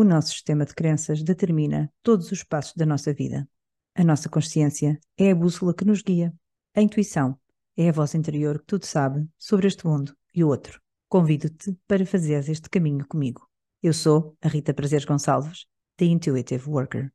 [0.00, 3.46] O nosso sistema de crenças determina todos os passos da nossa vida.
[3.94, 6.32] A nossa consciência é a bússola que nos guia.
[6.74, 7.38] A intuição
[7.76, 10.80] é a voz interior que tudo sabe sobre este mundo e o outro.
[11.06, 13.46] Convido-te para fazeres este caminho comigo.
[13.82, 15.66] Eu sou a Rita Prazeres Gonçalves,
[15.98, 17.12] The Intuitive Worker.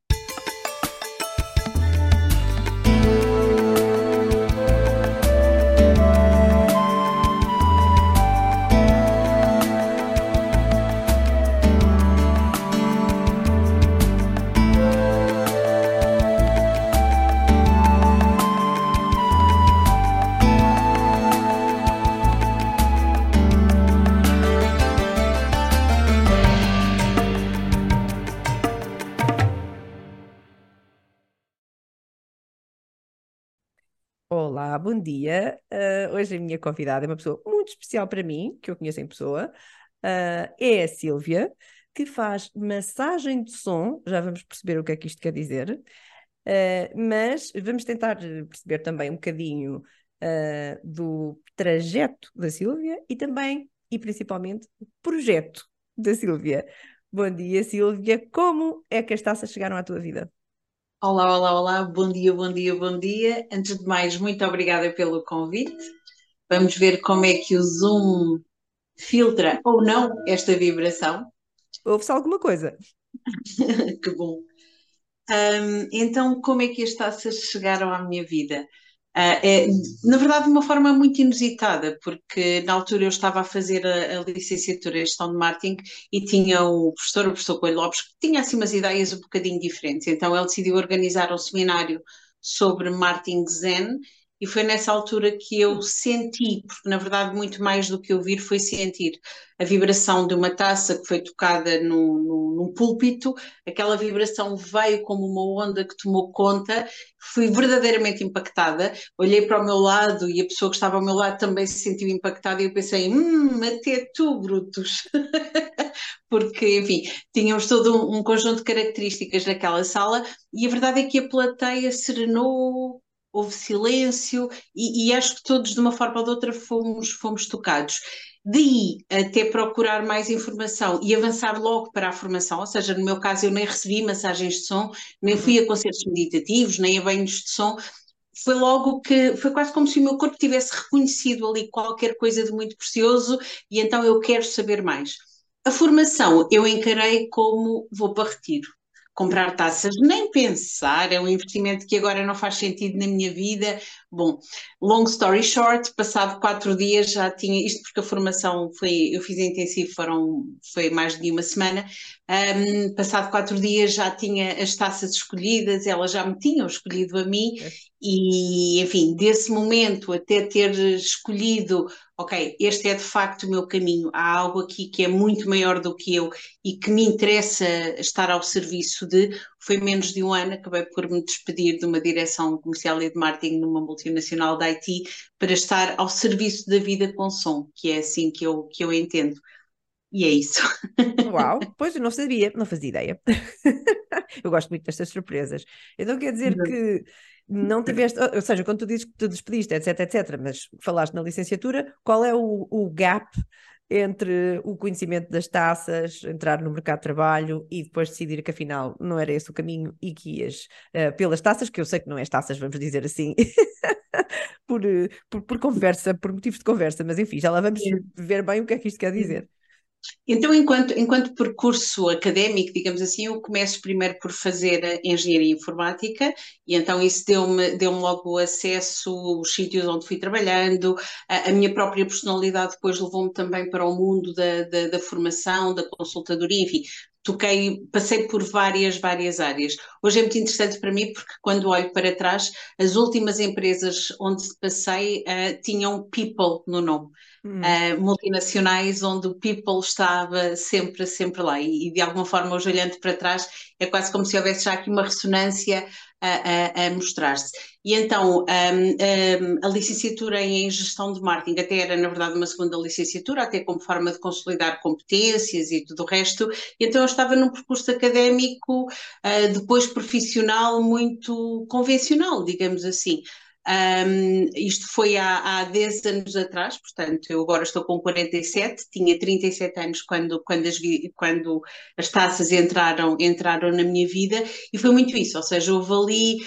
[35.05, 35.59] Dia.
[35.71, 38.99] Uh, hoje a minha convidada é uma pessoa muito especial para mim, que eu conheço
[38.99, 39.51] em pessoa.
[40.03, 41.51] Uh, é a Sílvia,
[41.93, 44.01] que faz massagem de som.
[44.07, 45.79] Já vamos perceber o que é que isto quer dizer.
[46.47, 49.81] Uh, mas vamos tentar perceber também um bocadinho
[50.83, 56.65] do trajeto da Sílvia e também, e principalmente, o projeto da Sílvia.
[57.11, 58.27] Bom dia, Sílvia.
[58.31, 60.31] Como é que as taças chegaram à tua vida?
[61.01, 63.47] Olá, olá, olá, bom dia, bom dia, bom dia.
[63.51, 65.73] Antes de mais, muito obrigada pelo convite.
[66.49, 68.39] Vamos ver como é que o Zoom
[68.97, 71.25] filtra ou não esta vibração.
[71.85, 72.77] Ouve-se alguma coisa?
[74.01, 74.41] que bom.
[75.31, 78.67] Um, então, como é que as taças chegaram à minha vida?
[79.17, 79.67] Uh, é,
[80.03, 84.19] na verdade, de uma forma muito inusitada, porque na altura eu estava a fazer a,
[84.19, 85.77] a licenciatura em gestão de marketing
[86.11, 89.59] e tinha o professor, o professor Coelho Lopes, que tinha assim umas ideias um bocadinho
[89.59, 90.07] diferentes.
[90.07, 92.01] Então ele decidiu organizar um seminário
[92.41, 93.99] sobre marketing zen
[94.39, 98.37] e foi nessa altura que eu senti, porque na verdade muito mais do que ouvir
[98.39, 99.13] foi sentir
[99.57, 103.33] a vibração de uma taça que foi tocada num, num, num púlpito,
[103.65, 106.85] aquela vibração veio como uma onda que tomou conta,
[107.33, 111.15] fui verdadeiramente impactada, olhei para o meu lado e a pessoa que estava ao meu
[111.15, 115.03] lado também se sentiu impactada e eu pensei, hum, até tu, Brutus.
[116.29, 121.19] porque, enfim, tínhamos todo um conjunto de características naquela sala e a verdade é que
[121.19, 123.01] a plateia serenou
[123.35, 127.47] houve silêncio e, e, acho que todos de uma forma ou de outra fomos, fomos
[127.47, 127.99] tocados.
[128.45, 133.19] Daí até procurar mais informação e avançar logo para a formação, ou seja, no meu
[133.19, 134.91] caso eu nem recebi massagens de som,
[135.21, 137.75] nem fui a concertos meditativos, nem a banhos de som,
[138.43, 142.43] foi logo que foi quase como se o meu corpo tivesse reconhecido ali qualquer coisa
[142.43, 143.39] de muito precioso
[143.71, 145.17] e então eu quero saber mais.
[145.65, 148.69] A formação eu encarei como vou para retiro
[149.15, 153.79] comprar taças, nem pensar, é um investimento que agora não faz sentido na minha vida.
[154.15, 154.39] Bom,
[154.81, 159.37] long story short, passado quatro dias já tinha, isto porque a formação foi, eu fiz
[159.37, 161.85] intensivo, foram, foi mais de uma semana,
[162.29, 167.25] um, passado quatro dias já tinha as taças escolhidas, elas já me tinham escolhido a
[167.25, 167.69] mim, é.
[168.01, 171.85] e enfim, desse momento até ter escolhido
[172.17, 175.81] ok, este é de facto o meu caminho, há algo aqui que é muito maior
[175.81, 176.29] do que eu
[176.63, 177.65] e que me interessa
[177.99, 181.99] estar ao serviço de, foi menos de um ano, acabei por me despedir de uma
[181.99, 185.03] direção comercial e de marketing numa multinacional da IT
[185.39, 188.93] para estar ao serviço da vida com som, que é assim que eu, que eu
[188.93, 189.35] entendo.
[190.11, 190.61] E é isso.
[191.31, 193.19] Uau, pois eu não sabia, não fazia ideia.
[194.43, 195.65] eu gosto muito destas surpresas.
[195.97, 197.03] Então quer dizer que
[197.47, 201.23] não tiveste, ou seja, quando tu dizes que te despediste, etc, etc, mas falaste na
[201.23, 203.27] licenciatura, qual é o, o gap
[203.89, 208.95] entre o conhecimento das taças, entrar no mercado de trabalho e depois decidir que afinal
[208.99, 212.09] não era esse o caminho e que ias uh, pelas taças, que eu sei que
[212.09, 213.35] não és taças, vamos dizer assim,
[214.67, 214.81] por,
[215.29, 217.81] por, por, conversa, por motivos de conversa, mas enfim, já lá vamos
[218.15, 219.49] ver bem o que é que isto quer dizer.
[220.27, 226.33] Então, enquanto, enquanto percurso académico, digamos assim, eu começo primeiro por fazer engenharia informática
[226.67, 230.95] e então isso deu-me deu logo acesso aos sítios onde fui trabalhando,
[231.29, 235.73] a, a minha própria personalidade depois levou-me também para o mundo da, da, da formação,
[235.73, 236.81] da consultadoria, enfim,
[237.25, 239.75] toquei, passei por várias, várias áreas.
[240.01, 244.47] Hoje é muito interessante para mim porque quando olho para trás, as últimas empresas onde
[244.61, 247.09] passei uh, tinham people no nome.
[247.43, 252.69] Uh, multinacionais onde o people estava sempre, sempre lá e, e, de alguma forma hoje
[252.69, 253.47] olhando para trás
[253.79, 255.85] é quase como se houvesse já aqui uma ressonância
[256.21, 257.51] a, a, a mostrar-se.
[257.83, 262.47] E então, um, um, a licenciatura em gestão de marketing até era, na verdade, uma
[262.47, 266.49] segunda licenciatura, até como forma de consolidar competências e tudo o resto.
[266.79, 273.21] E então eu estava num percurso académico, uh, depois profissional, muito convencional, digamos assim.
[273.67, 279.17] Um, isto foi há, há 10 anos atrás, portanto, eu agora estou com 47, tinha
[279.17, 280.77] 37 anos quando, quando, as,
[281.15, 281.61] quando
[281.97, 286.37] as taças entraram, entraram na minha vida, e foi muito isso, ou seja, houve ali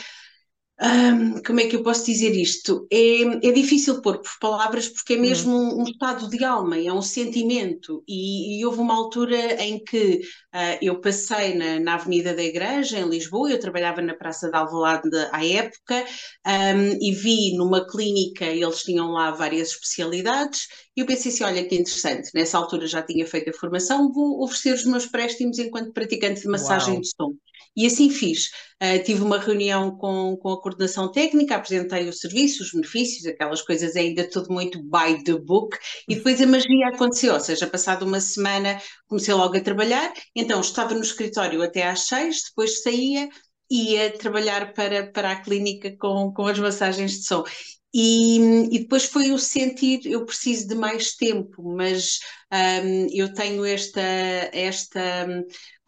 [0.80, 2.86] um, como é que eu posso dizer isto?
[2.90, 5.20] É, é difícil pôr por palavras porque é hum.
[5.20, 8.04] mesmo um, um estado de alma, é um sentimento.
[8.06, 10.20] E, e houve uma altura em que
[10.54, 14.56] uh, eu passei na, na, Avenida da Igreja, em Lisboa, eu trabalhava na Praça de
[14.56, 16.04] Alvalade à época,
[16.46, 21.64] um, e vi numa clínica, eles tinham lá várias especialidades, e eu pensei assim: olha
[21.64, 25.92] que interessante, nessa altura já tinha feito a formação, vou oferecer os meus préstimos enquanto
[25.92, 27.00] praticante de massagem Uau.
[27.00, 27.34] de som.
[27.76, 28.46] E assim fiz.
[28.82, 33.62] Uh, tive uma reunião com, com a coordenação técnica, apresentei o serviço, os benefícios, aquelas
[33.62, 35.78] coisas ainda tudo muito by the book,
[36.08, 40.60] e depois a magia aconteceu, ou seja, passado uma semana comecei logo a trabalhar, então
[40.60, 43.28] estava no escritório até às seis, depois saía,
[43.70, 47.44] ia trabalhar para, para a clínica com, com as massagens de som.
[47.94, 48.38] E,
[48.74, 52.18] e, depois foi o sentir, eu preciso de mais tempo, mas
[52.52, 55.26] um, eu tenho esta, esta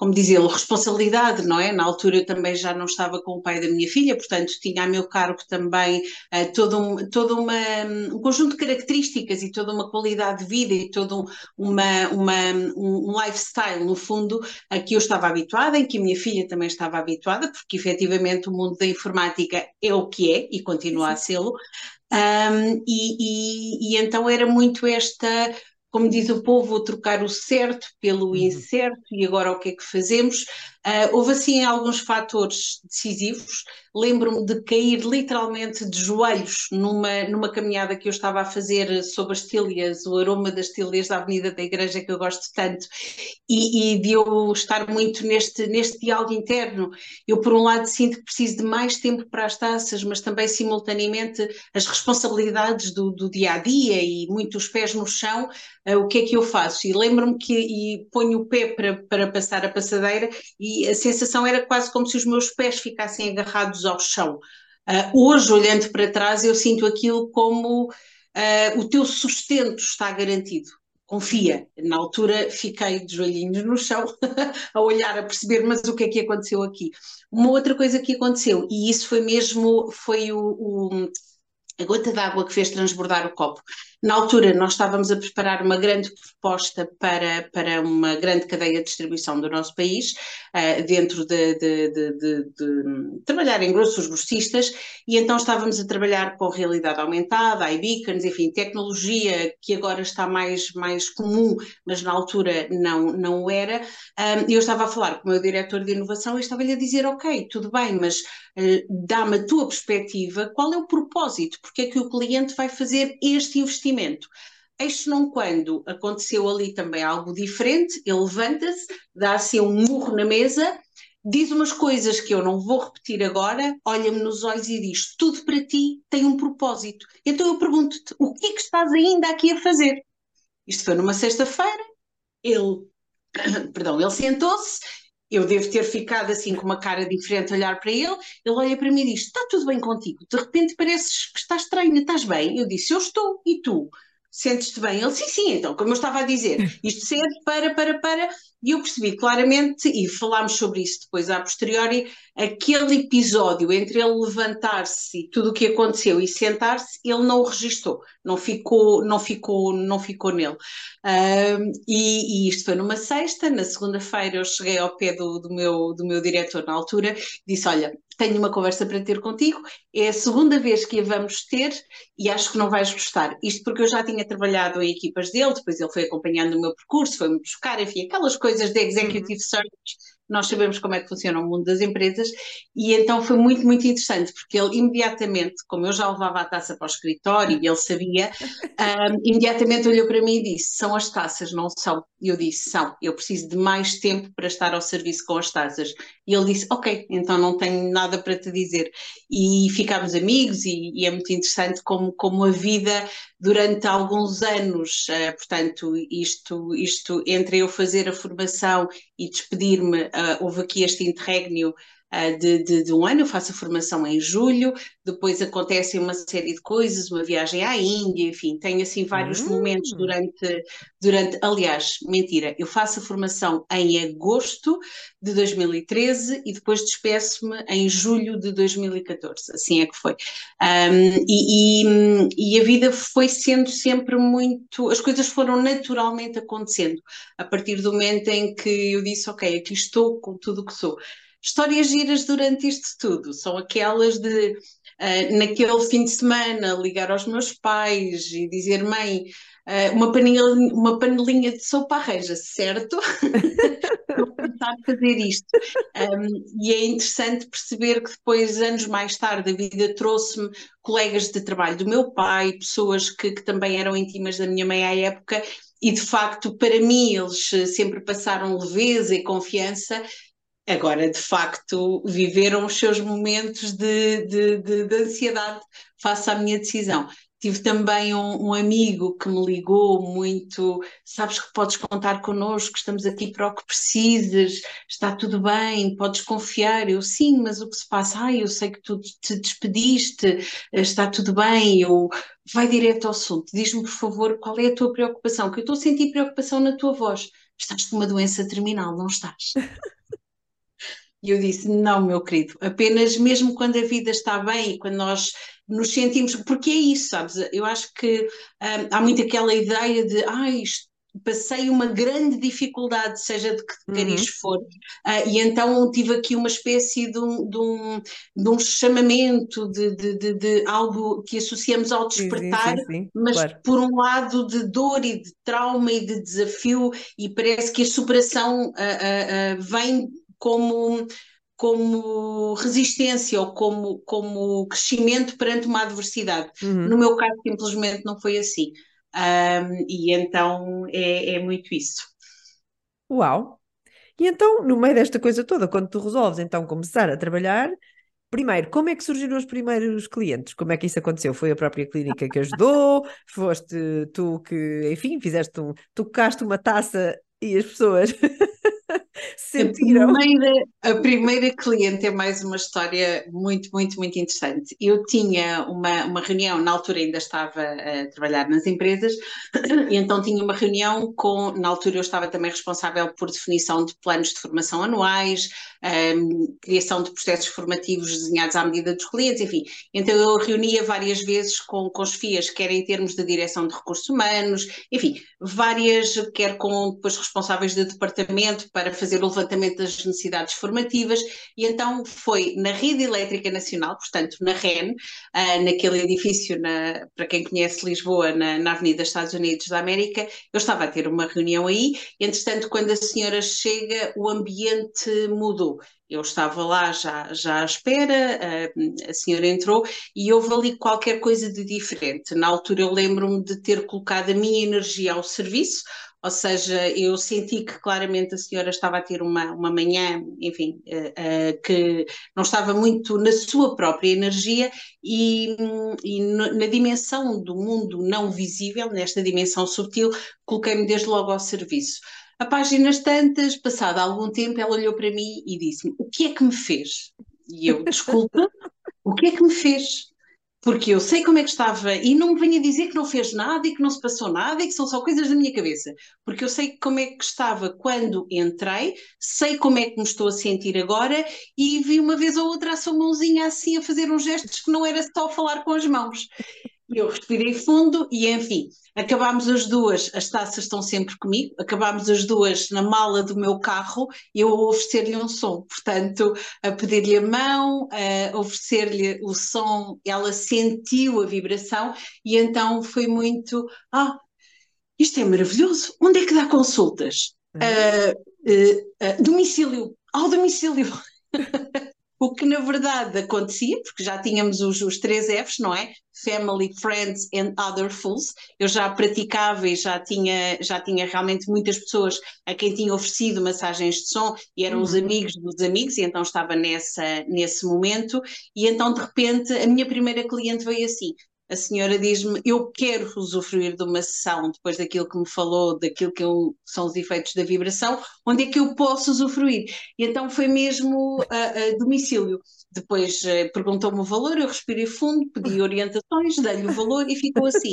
[0.00, 1.72] como dizê-lo, responsabilidade, não é?
[1.72, 4.84] Na altura eu também já não estava com o pai da minha filha, portanto tinha
[4.84, 7.52] a meu cargo também uh, todo, um, todo uma,
[8.10, 11.26] um conjunto de características e toda uma qualidade de vida e todo
[11.56, 14.40] uma, uma, um lifestyle, no fundo,
[14.70, 18.48] a que eu estava habituada, em que a minha filha também estava habituada, porque efetivamente
[18.48, 21.52] o mundo da informática é o que é e continua a sê-lo.
[22.12, 25.54] Um, e, e, e então era muito esta
[25.90, 28.36] como diz o povo, trocar o certo pelo uhum.
[28.36, 30.44] incerto e agora o que é que fazemos?
[30.86, 33.64] Uh, houve assim alguns fatores decisivos.
[33.94, 39.32] Lembro-me de cair literalmente de joelhos numa, numa caminhada que eu estava a fazer sobre
[39.32, 42.86] as tilhas, o aroma das tilhas da Avenida da Igreja que eu gosto tanto,
[43.48, 46.90] e, e de eu estar muito neste, neste diálogo interno.
[47.26, 50.46] Eu, por um lado, sinto que preciso de mais tempo para as taças, mas também
[50.48, 55.50] simultaneamente as responsabilidades do, do dia a dia e muitos pés no chão,
[55.88, 56.86] uh, o que é que eu faço?
[56.86, 60.94] E lembro-me que e ponho o pé para, para passar a passadeira e e a
[60.94, 64.38] sensação era quase como se os meus pés ficassem agarrados ao chão.
[64.88, 70.70] Uh, hoje, olhando para trás, eu sinto aquilo como uh, o teu sustento está garantido.
[71.06, 71.66] Confia.
[71.76, 74.04] Na altura fiquei de joelhinhos no chão
[74.72, 76.90] a olhar, a perceber, mas o que é que aconteceu aqui?
[77.30, 81.08] Uma outra coisa que aconteceu, e isso foi mesmo, foi o, o
[81.80, 83.62] a gota d'água que fez transbordar o copo.
[84.02, 88.84] Na altura, nós estávamos a preparar uma grande proposta para, para uma grande cadeia de
[88.84, 90.14] distribuição do nosso país,
[90.56, 94.72] uh, dentro de, de, de, de, trabalhar em grossos grossistas,
[95.06, 100.72] e então estávamos a trabalhar com realidade aumentada, iBeacons, enfim, tecnologia que agora está mais,
[100.72, 101.54] mais comum,
[101.84, 103.82] mas na altura não, não era.
[104.48, 107.04] E eu estava a falar com o meu diretor de inovação e estava-lhe a dizer:
[107.04, 111.58] Ok, tudo bem, mas uh, dá-me a tua perspectiva, qual é o propósito?
[111.60, 113.89] Porque é que o cliente vai fazer este investimento?
[113.90, 114.28] Investimento.
[114.78, 120.24] Eis não quando aconteceu ali também algo diferente, ele levanta-se, dá assim um murro na
[120.24, 120.78] mesa,
[121.22, 125.44] diz umas coisas que eu não vou repetir agora, olha-me nos olhos e diz: tudo
[125.44, 127.06] para ti tem um propósito.
[127.26, 130.02] Então eu pergunto-te: o que é que estás ainda aqui a fazer?
[130.66, 131.84] Isto foi numa sexta-feira,
[132.42, 132.86] ele,
[133.74, 134.80] perdão, ele sentou-se,
[135.30, 138.76] eu devo ter ficado assim com uma cara diferente a olhar para ele, ele olha
[138.76, 140.26] para mim e diz, está tudo bem contigo?
[140.28, 142.58] De repente pareces que estás estranha, estás bem?
[142.58, 143.88] Eu disse, eu estou, e tu?
[144.30, 145.00] Sentes-te bem?
[145.00, 148.28] Ele, sim, sim, então, como eu estava a dizer, isto serve para, para, para,
[148.62, 154.14] e eu percebi claramente, e falámos sobre isso depois a posteriori, aquele episódio entre ele
[154.14, 159.18] levantar-se e tudo o que aconteceu e sentar-se, ele não o registou, não ficou, não
[159.18, 160.56] ficou, não ficou nele.
[161.04, 165.52] Uh, e, e, isto foi numa sexta, na segunda-feira eu cheguei ao pé do, do,
[165.52, 169.58] meu, do meu diretor na altura, disse, olha, tenho uma conversa para ter contigo,
[169.94, 171.72] é a segunda vez que a vamos ter
[172.18, 173.38] e acho que não vais gostar.
[173.42, 176.74] Isto porque eu já tinha trabalhado em equipas dele, depois ele foi acompanhando o meu
[176.74, 179.38] percurso, foi-me buscar, enfim, aquelas coisas de executive uhum.
[179.38, 179.96] search
[180.30, 182.28] nós sabemos como é que funciona o mundo das empresas,
[182.74, 186.76] e então foi muito, muito interessante, porque ele imediatamente, como eu já levava a taça
[186.76, 188.30] para o escritório e ele sabia,
[189.10, 192.04] um, imediatamente olhou para mim e disse: São as taças, não são.
[192.20, 195.50] E eu disse: São, eu preciso de mais tempo para estar ao serviço com as
[195.50, 195.92] taças.
[196.26, 198.90] E ele disse: Ok, então não tenho nada para te dizer.
[199.30, 203.08] E ficámos amigos, e, e é muito interessante como, como a vida
[203.40, 210.10] durante alguns anos, uh, portanto, isto, isto entre eu fazer a formação e despedir-me, uh,
[210.40, 211.74] houve aqui este interregno
[212.38, 214.74] de, de, de, um ano, eu faço a formação em julho,
[215.04, 219.50] depois acontece uma série de coisas, uma viagem à Índia, enfim, tenho assim vários hum.
[219.50, 220.64] momentos durante,
[221.00, 224.78] durante, aliás, mentira, eu faço a formação em agosto
[225.22, 230.16] de 2013 e depois despeço-me em julho de 2014, assim é que foi.
[230.60, 237.00] Um, e, e, e a vida foi sendo sempre muito, as coisas foram naturalmente acontecendo,
[237.38, 240.72] a partir do momento em que eu disse, ok, aqui estou com tudo o que
[240.72, 240.96] sou.
[241.42, 247.26] Histórias giras durante isto tudo são aquelas de uh, naquele fim de semana ligar aos
[247.26, 249.24] meus pais e dizer mãe
[249.66, 250.44] uh, uma, panelinha,
[250.74, 252.98] uma panelinha de sopa arreja, certo?
[254.36, 255.46] Tentar fazer isto.
[255.96, 260.50] Um, e é interessante perceber que depois, anos mais tarde, a vida trouxe-me
[260.82, 264.84] colegas de trabalho do meu pai, pessoas que, que também eram íntimas da minha mãe
[264.84, 265.42] à época,
[265.80, 270.02] e de facto, para mim, eles sempre passaram leveza e confiança
[270.70, 275.60] Agora, de facto, viveram os seus momentos de, de, de, de ansiedade
[276.00, 277.08] face à minha decisão.
[277.40, 283.04] Tive também um, um, amigo que me ligou muito, sabes que podes contar connosco, estamos
[283.04, 286.88] aqui para o que precisas, está tudo bem, podes confiar.
[286.88, 288.20] Eu, sim, mas o que se passa?
[288.20, 290.38] Ai, eu sei que tu te despediste,
[290.72, 292.08] está tudo bem, eu...
[292.52, 295.74] Vai direto ao assunto, diz-me por favor qual é a tua preocupação, que eu estou
[295.74, 297.30] a sentir preocupação na tua voz.
[297.58, 299.52] Estás com uma doença terminal, não estás?
[301.22, 304.96] E eu disse: não, meu querido, apenas mesmo quando a vida está bem e quando
[304.96, 305.32] nós
[305.68, 307.36] nos sentimos, porque é isso, sabes?
[307.52, 310.62] Eu acho que hum, há muito aquela ideia de, ai,
[311.24, 313.94] passei uma grande dificuldade, seja de que uhum.
[313.94, 318.00] cariz for, uh, e então tive aqui uma espécie de um, de um,
[318.36, 323.08] de um chamamento de, de, de, de, algo que associamos ao despertar, sim, sim, sim,
[323.14, 323.56] mas claro.
[323.64, 327.86] por um lado de dor e de trauma e de desafio, e parece que a
[327.86, 330.08] superação uh, uh, vem
[330.40, 331.06] como,
[331.54, 336.50] como resistência ou como, como crescimento perante uma adversidade.
[336.62, 336.88] Uhum.
[336.88, 338.72] No meu caso, simplesmente não foi assim.
[339.14, 342.02] Um, e então é, é muito isso.
[343.08, 343.60] Uau!
[344.18, 347.70] E então, no meio desta coisa toda, quando tu resolves então começar a trabalhar,
[348.30, 350.54] Primeiro, como é que surgiram os primeiros clientes?
[350.54, 351.34] Como é que isso aconteceu?
[351.34, 353.04] Foi a própria clínica que ajudou?
[353.28, 358.14] Foste tu que, enfim, fizeste um, tocaste uma taça e as pessoas
[359.36, 360.10] sentiram?
[360.10, 364.76] A primeira, a primeira cliente é mais uma história muito, muito, muito interessante.
[364.80, 369.12] Eu tinha uma, uma reunião, na altura ainda estava a trabalhar nas empresas,
[369.90, 373.94] e então tinha uma reunião com, na altura eu estava também responsável por definição de
[374.02, 375.48] planos de formação anuais,
[376.16, 379.62] um, criação de processos formativos desenhados à medida dos clientes, enfim.
[379.94, 383.74] Então eu reunia várias vezes com, com os FIAs, quer em termos de direção de
[383.74, 390.04] recursos humanos, enfim, várias, quer com depois responsáveis de departamento para fazer o levantamento das
[390.04, 391.20] necessidades formativas,
[391.56, 397.26] e então foi na Rede Elétrica Nacional, portanto na REN, uh, naquele edifício, na, para
[397.26, 400.22] quem conhece Lisboa, na, na Avenida Estados Unidos da América,
[400.52, 405.78] eu estava a ter uma reunião aí, entretanto quando a senhora chega o ambiente mudou,
[406.10, 409.84] eu estava lá já, já à espera, a, a senhora entrou
[410.14, 412.34] e houve ali qualquer coisa de diferente.
[412.34, 415.84] Na altura eu lembro-me de ter colocado a minha energia ao serviço,
[416.22, 420.82] ou seja, eu senti que claramente a senhora estava a ter uma, uma manhã, enfim,
[420.86, 422.04] uh, uh, que
[422.36, 424.70] não estava muito na sua própria energia
[425.02, 425.56] e,
[426.04, 430.10] e no, na dimensão do mundo não visível, nesta dimensão subtil,
[430.44, 432.00] coloquei-me desde logo ao serviço.
[432.38, 436.34] A páginas tantas, passado algum tempo, ela olhou para mim e disse-me: O que é
[436.34, 437.12] que me fez?
[437.48, 438.50] E eu, desculpa,
[439.04, 440.09] o que é que me fez?
[440.62, 443.32] Porque eu sei como é que estava e não me venha dizer que não fez
[443.32, 445.94] nada e que não se passou nada e que são só coisas da minha cabeça.
[446.24, 450.28] Porque eu sei como é que estava quando entrei, sei como é que me estou
[450.28, 451.24] a sentir agora
[451.56, 454.70] e vi uma vez ou outra a sua mãozinha assim a fazer uns gestos que
[454.70, 456.28] não era só falar com as mãos.
[456.92, 462.24] Eu respirei fundo e, enfim, acabámos as duas, as taças estão sempre comigo, acabámos as
[462.24, 467.22] duas na mala do meu carro, eu a oferecer-lhe um som, portanto, a pedir-lhe a
[467.22, 471.94] mão, a oferecer-lhe o som, ela sentiu a vibração
[472.24, 474.18] e então foi muito, ah,
[474.98, 477.34] isto é maravilhoso, onde é que dá consultas?
[477.54, 477.60] Uhum.
[477.62, 480.86] Uh, uh, uh, domicílio, ao domicílio.
[482.22, 485.94] O que na verdade acontecia, porque já tínhamos os, os três Fs, não é?
[486.22, 488.34] Family, Friends and Other Fools.
[488.58, 493.40] Eu já praticava e já tinha, já tinha realmente muitas pessoas a quem tinha oferecido
[493.40, 494.84] massagens de som e eram uhum.
[494.84, 498.20] os amigos dos amigos, e então estava nessa, nesse momento.
[498.54, 501.14] E então de repente a minha primeira cliente veio assim:
[501.50, 506.12] a senhora diz-me: Eu quero usufruir de uma sessão, depois daquilo que me falou, daquilo
[506.12, 509.64] que eu, são os efeitos da vibração, onde é que eu posso usufruir?
[509.98, 512.40] E então foi mesmo a, a domicílio.
[512.72, 517.46] Depois uh, perguntou-me o valor, eu respirei fundo, pedi orientações, dei-lhe o valor e ficou
[517.46, 517.72] assim.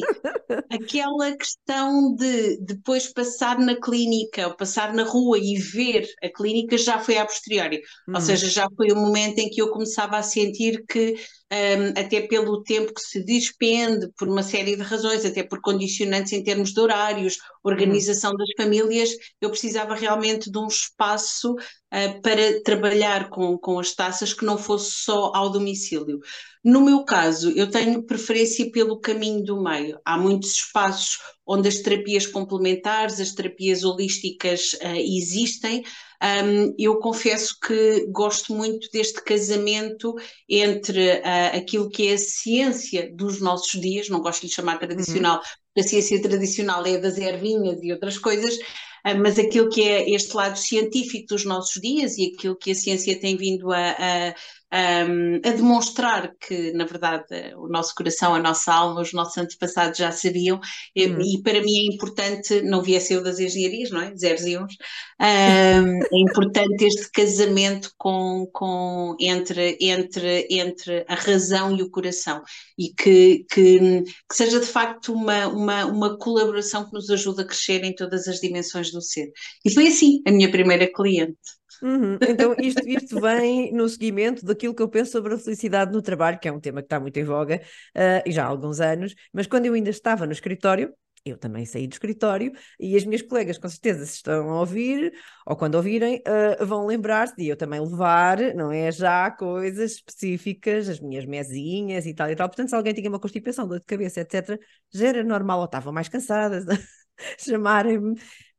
[0.71, 6.79] Aquela questão de depois passar na clínica, ou passar na rua e ver a clínica
[6.79, 7.79] já foi a posteriori.
[8.07, 8.13] Hum.
[8.15, 11.15] Ou seja, já foi o momento em que eu começava a sentir que
[11.51, 16.33] um, até pelo tempo que se despende, por uma série de razões, até por condicionantes
[16.33, 22.61] em termos de horários, organização das famílias, eu precisava realmente de um espaço uh, para
[22.63, 26.19] trabalhar com, com as taças que não fosse só ao domicílio.
[26.63, 29.99] No meu caso, eu tenho preferência pelo caminho do meio.
[30.03, 35.81] Há muitos espaços onde as terapias complementares, as terapias holísticas uh, existem,
[36.23, 40.15] um, eu confesso que gosto muito deste casamento
[40.49, 44.79] entre uh, aquilo que é a ciência dos nossos dias, não gosto de lhe chamar
[44.79, 45.83] tradicional, uhum.
[45.83, 50.35] a ciência tradicional é das ervinhas e outras coisas, uh, mas aquilo que é este
[50.35, 54.35] lado científico dos nossos dias e aquilo que a ciência tem vindo a, a
[54.73, 59.97] um, a demonstrar que, na verdade, o nosso coração, a nossa alma, os nossos antepassados
[59.97, 60.59] já sabiam,
[60.95, 61.21] e, uhum.
[61.21, 64.15] e para mim é importante, não viesse eu das engenharias, não é?
[64.15, 64.73] Zeros e uns,
[65.19, 72.43] um, é importante este casamento com, com, entre, entre, entre a razão e o coração
[72.77, 77.45] e que, que, que seja de facto uma, uma, uma colaboração que nos ajuda a
[77.45, 79.31] crescer em todas as dimensões do ser.
[79.65, 81.37] E foi assim a minha primeira cliente.
[81.81, 82.17] Uhum.
[82.27, 86.39] Então, isto, isto vem no seguimento daquilo que eu penso sobre a felicidade no trabalho,
[86.39, 87.61] que é um tema que está muito em voga
[87.95, 90.93] uh, e já há alguns anos, mas quando eu ainda estava no escritório,
[91.25, 95.13] eu também saí do escritório e as minhas colegas, com certeza, se estão a ouvir
[95.45, 98.91] ou quando ouvirem, uh, vão lembrar-se de eu também levar, não é?
[98.91, 102.47] Já coisas específicas, as minhas mesinhas e tal e tal.
[102.47, 104.59] Portanto, se alguém tinha uma constipação, dor de cabeça, etc.,
[104.91, 106.65] já era normal ou estavam mais cansadas,
[107.37, 108.15] chamarem-me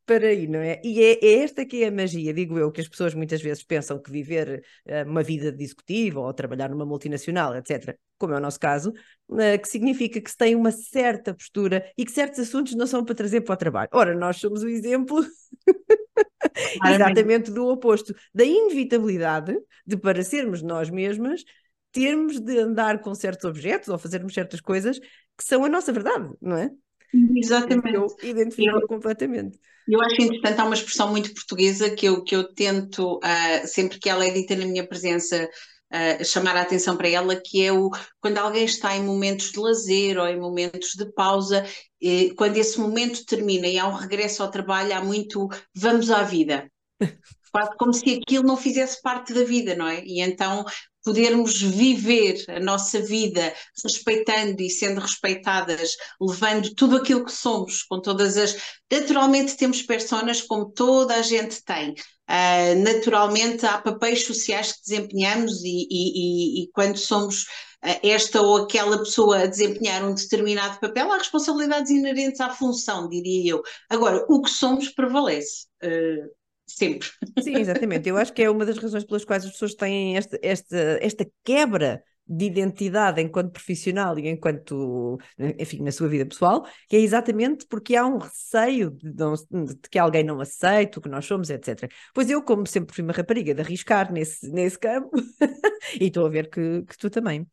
[0.09, 0.81] para aí, não é?
[0.83, 3.63] E é, é, esta que é a magia, digo eu, que as pessoas muitas vezes
[3.63, 8.39] pensam que viver uh, uma vida de executivo ou trabalhar numa multinacional, etc., como é
[8.39, 8.95] o nosso caso,
[9.29, 13.05] uh, que significa que se tem uma certa postura e que certos assuntos não são
[13.05, 13.91] para trazer para o trabalho.
[13.93, 15.23] Ora, nós somos o exemplo
[16.87, 19.55] exatamente do oposto, da inevitabilidade
[19.87, 21.45] de, para sermos nós mesmas,
[21.93, 26.31] termos de andar com certos objetos ou fazermos certas coisas que são a nossa verdade,
[26.41, 26.71] não é?
[27.13, 27.95] Exatamente.
[27.95, 29.59] Eu identifico eu, completamente.
[29.87, 33.99] Eu acho interessante, há uma expressão muito portuguesa que eu, que eu tento, uh, sempre
[33.99, 35.49] que ela é dita na minha presença,
[35.93, 39.59] uh, chamar a atenção para ela, que é o quando alguém está em momentos de
[39.59, 41.65] lazer ou em momentos de pausa,
[42.03, 46.23] eh, quando esse momento termina e há um regresso ao trabalho, há muito vamos à
[46.23, 46.71] vida.
[47.51, 50.05] Quase como se aquilo não fizesse parte da vida, não é?
[50.05, 50.67] E então
[51.09, 57.99] podermos viver a nossa vida respeitando e sendo respeitadas, levando tudo aquilo que somos, com
[57.99, 58.59] todas as.
[58.93, 61.93] Naturalmente, temos personas como toda a gente tem.
[62.29, 68.43] Uh, naturalmente, há papéis sociais que desempenhamos, e, e, e, e quando somos uh, esta
[68.43, 73.63] ou aquela pessoa a desempenhar um determinado papel, há responsabilidades inerentes à função, diria eu.
[73.89, 75.69] Agora, o que somos prevalece.
[75.83, 76.38] Uh,
[76.69, 77.09] sempre.
[77.43, 78.09] Sim, exatamente.
[78.09, 81.27] Eu acho que é uma das razões pelas quais as pessoas têm esta, esta, esta
[81.45, 85.19] quebra de identidade enquanto profissional e enquanto,
[85.59, 89.89] enfim, na sua vida pessoal, que é exatamente porque há um receio de, não, de
[89.91, 91.91] que alguém não aceite o que nós somos, etc.
[92.15, 95.11] Pois eu, como sempre fui uma rapariga de arriscar nesse, nesse campo,
[95.99, 97.47] e estou a ver que, que tu também.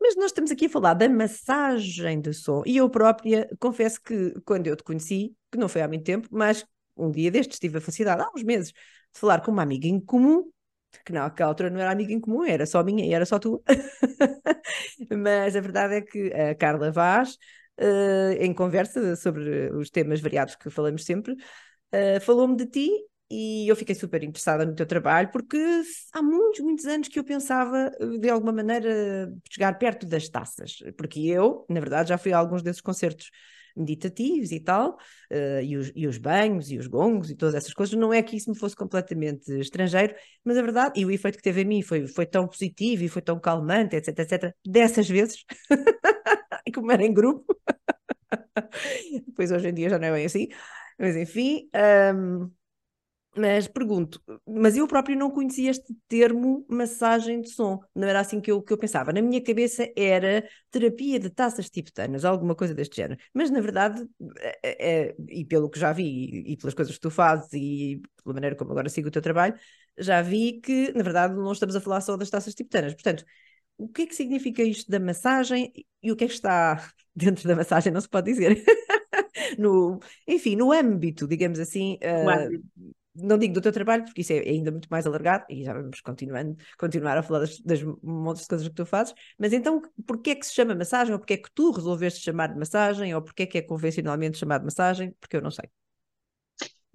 [0.00, 4.34] Mas nós estamos aqui a falar da massagem do som, e eu própria confesso que
[4.44, 6.64] quando eu te conheci, que não foi há muito tempo, mas
[6.96, 10.00] um dia destes tive a felicidade, há uns meses, de falar com uma amiga em
[10.00, 10.50] comum,
[11.04, 13.62] que naquela altura não era amiga em comum, era só minha e era só tu.
[15.10, 17.36] Mas a verdade é que a Carla Vaz,
[17.80, 22.90] uh, em conversa sobre os temas variados que falamos sempre, uh, falou-me de ti
[23.28, 25.58] e eu fiquei super interessada no teu trabalho porque
[26.12, 31.20] há muitos, muitos anos que eu pensava de alguma maneira chegar perto das taças, porque
[31.20, 33.30] eu, na verdade, já fui a alguns desses concertos
[33.76, 34.96] meditativos e tal,
[35.32, 38.22] uh, e, os, e, os, banhos e os gongos e todas essas coisas, não é
[38.22, 41.64] que isso me fosse completamente estrangeiro, mas a verdade, e o efeito que teve em
[41.64, 45.44] mim foi, foi tão positivo e foi tão calmante, etc, etc, dessas vezes,
[46.74, 47.56] como era em grupo,
[49.26, 50.48] depois hoje em dia já não é bem assim,
[50.98, 51.68] mas enfim,
[52.14, 52.50] um,
[53.36, 58.40] mas pergunto, mas eu próprio não conhecia este termo massagem de som, não era assim
[58.40, 59.12] que eu, que eu pensava.
[59.12, 63.20] Na minha cabeça era terapia de taças tibetanas, alguma coisa deste género.
[63.34, 64.06] Mas na verdade,
[64.62, 68.00] é, é, e pelo que já vi, e, e pelas coisas que tu fazes, e
[68.22, 69.54] pela maneira como agora sigo o teu trabalho,
[69.98, 72.94] já vi que na verdade não estamos a falar só das taças tibetanas.
[72.94, 73.24] Portanto,
[73.78, 75.72] o que é que significa isto da massagem
[76.02, 78.64] e o que é que está dentro da massagem, não se pode dizer.
[79.58, 84.38] no, enfim, no âmbito, digamos assim, uh, não digo do teu trabalho, porque isso é
[84.40, 88.48] ainda muito mais alargado, e já vamos continuando, continuar a falar das, das montes de
[88.48, 91.36] coisas que tu fazes, mas então, porquê é que se chama massagem, ou porquê é
[91.38, 95.14] que tu resolveste chamar de massagem, ou porquê é que é convencionalmente chamado de massagem,
[95.20, 95.68] porque eu não sei.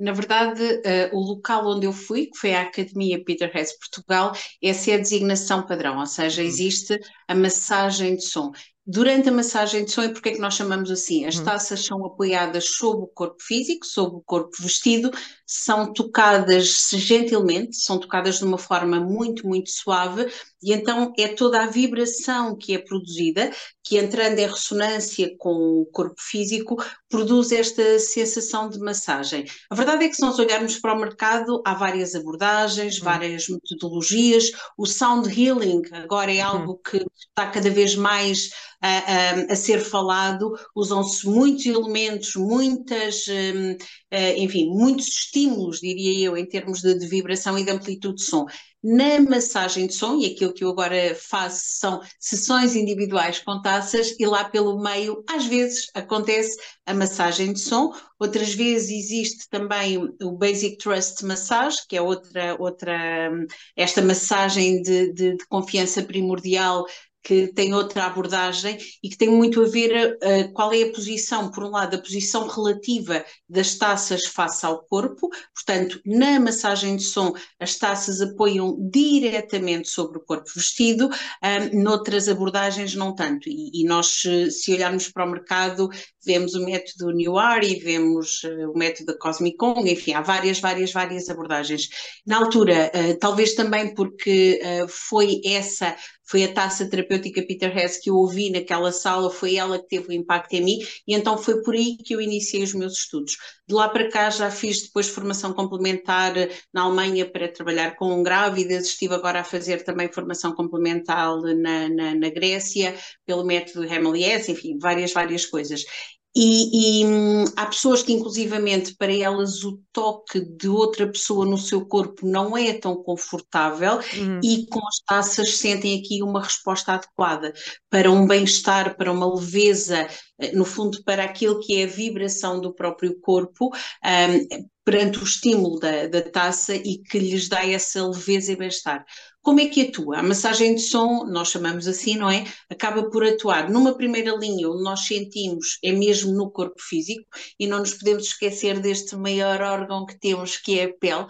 [0.01, 4.31] Na verdade, uh, o local onde eu fui, que foi a Academia Peter Hess Portugal,
[4.59, 6.47] essa é a designação padrão, ou seja, uhum.
[6.47, 8.51] existe a massagem de som.
[8.83, 11.25] Durante a massagem de som, e porque é que nós chamamos assim?
[11.25, 11.45] As uhum.
[11.45, 15.11] taças são apoiadas sobre o corpo físico, sobre o corpo vestido,
[15.53, 20.31] são tocadas gentilmente, são tocadas de uma forma muito, muito suave,
[20.63, 23.51] e então é toda a vibração que é produzida,
[23.83, 29.43] que entrando em ressonância com o corpo físico, produz esta sensação de massagem.
[29.69, 33.03] A verdade é que se nós olharmos para o mercado, há várias abordagens, uhum.
[33.03, 34.51] várias metodologias.
[34.77, 36.59] O sound healing agora é uhum.
[36.59, 43.25] algo que está cada vez mais a, a, a ser falado, usam-se muitos elementos, muitas,
[43.27, 48.15] um, uh, enfim, muitos estímulos, diria eu, em termos de, de vibração e de amplitude
[48.15, 48.45] de som.
[48.83, 54.15] Na massagem de som, e aquilo que eu agora faço são sessões individuais com taças,
[54.19, 59.97] e lá pelo meio, às vezes, acontece a massagem de som, outras vezes existe também
[60.21, 63.31] o Basic Trust Massage, que é outra, outra
[63.75, 66.85] esta massagem de, de, de confiança primordial
[67.23, 71.51] que tem outra abordagem e que tem muito a ver uh, qual é a posição,
[71.51, 77.03] por um lado, a posição relativa das taças face ao corpo, portanto, na massagem de
[77.03, 83.49] som, as taças apoiam diretamente sobre o corpo vestido, um, noutras abordagens não tanto.
[83.49, 85.89] E, e, nós, se olharmos para o mercado,
[86.23, 90.59] vemos o método New e vemos uh, o método da Cosmic Kong, enfim, há várias,
[90.59, 91.89] várias, várias abordagens.
[92.25, 95.95] Na altura, uh, talvez também porque foi essa
[96.31, 100.07] foi a taça terapêutica Peter Hess que eu ouvi naquela sala, foi ela que teve
[100.07, 103.35] o impacto em mim, e então foi por aí que eu iniciei os meus estudos.
[103.71, 106.33] De lá para cá já fiz depois formação complementar
[106.73, 112.13] na Alemanha para trabalhar com grávidas, estive agora a fazer também formação complementar na, na,
[112.15, 112.93] na Grécia,
[113.25, 115.85] pelo método Hemelies, enfim, várias, várias coisas.
[116.33, 121.57] E, e hum, há pessoas que, inclusivamente, para elas o toque de outra pessoa no
[121.57, 124.39] seu corpo não é tão confortável uhum.
[124.41, 127.53] e com as taças sentem aqui uma resposta adequada
[127.89, 130.07] para um bem-estar, para uma leveza,
[130.39, 133.69] eh, no fundo, para aquilo que é a vibração do próprio corpo.
[134.05, 139.05] Um, perante o estímulo da, da taça e que lhes dá essa leveza e bem-estar.
[139.41, 140.19] Como é que atua?
[140.19, 142.45] A massagem de som, nós chamamos assim, não é?
[142.69, 147.25] Acaba por atuar numa primeira linha onde nós sentimos, é mesmo no corpo físico,
[147.59, 151.25] e não nos podemos esquecer deste maior órgão que temos, que é a pele,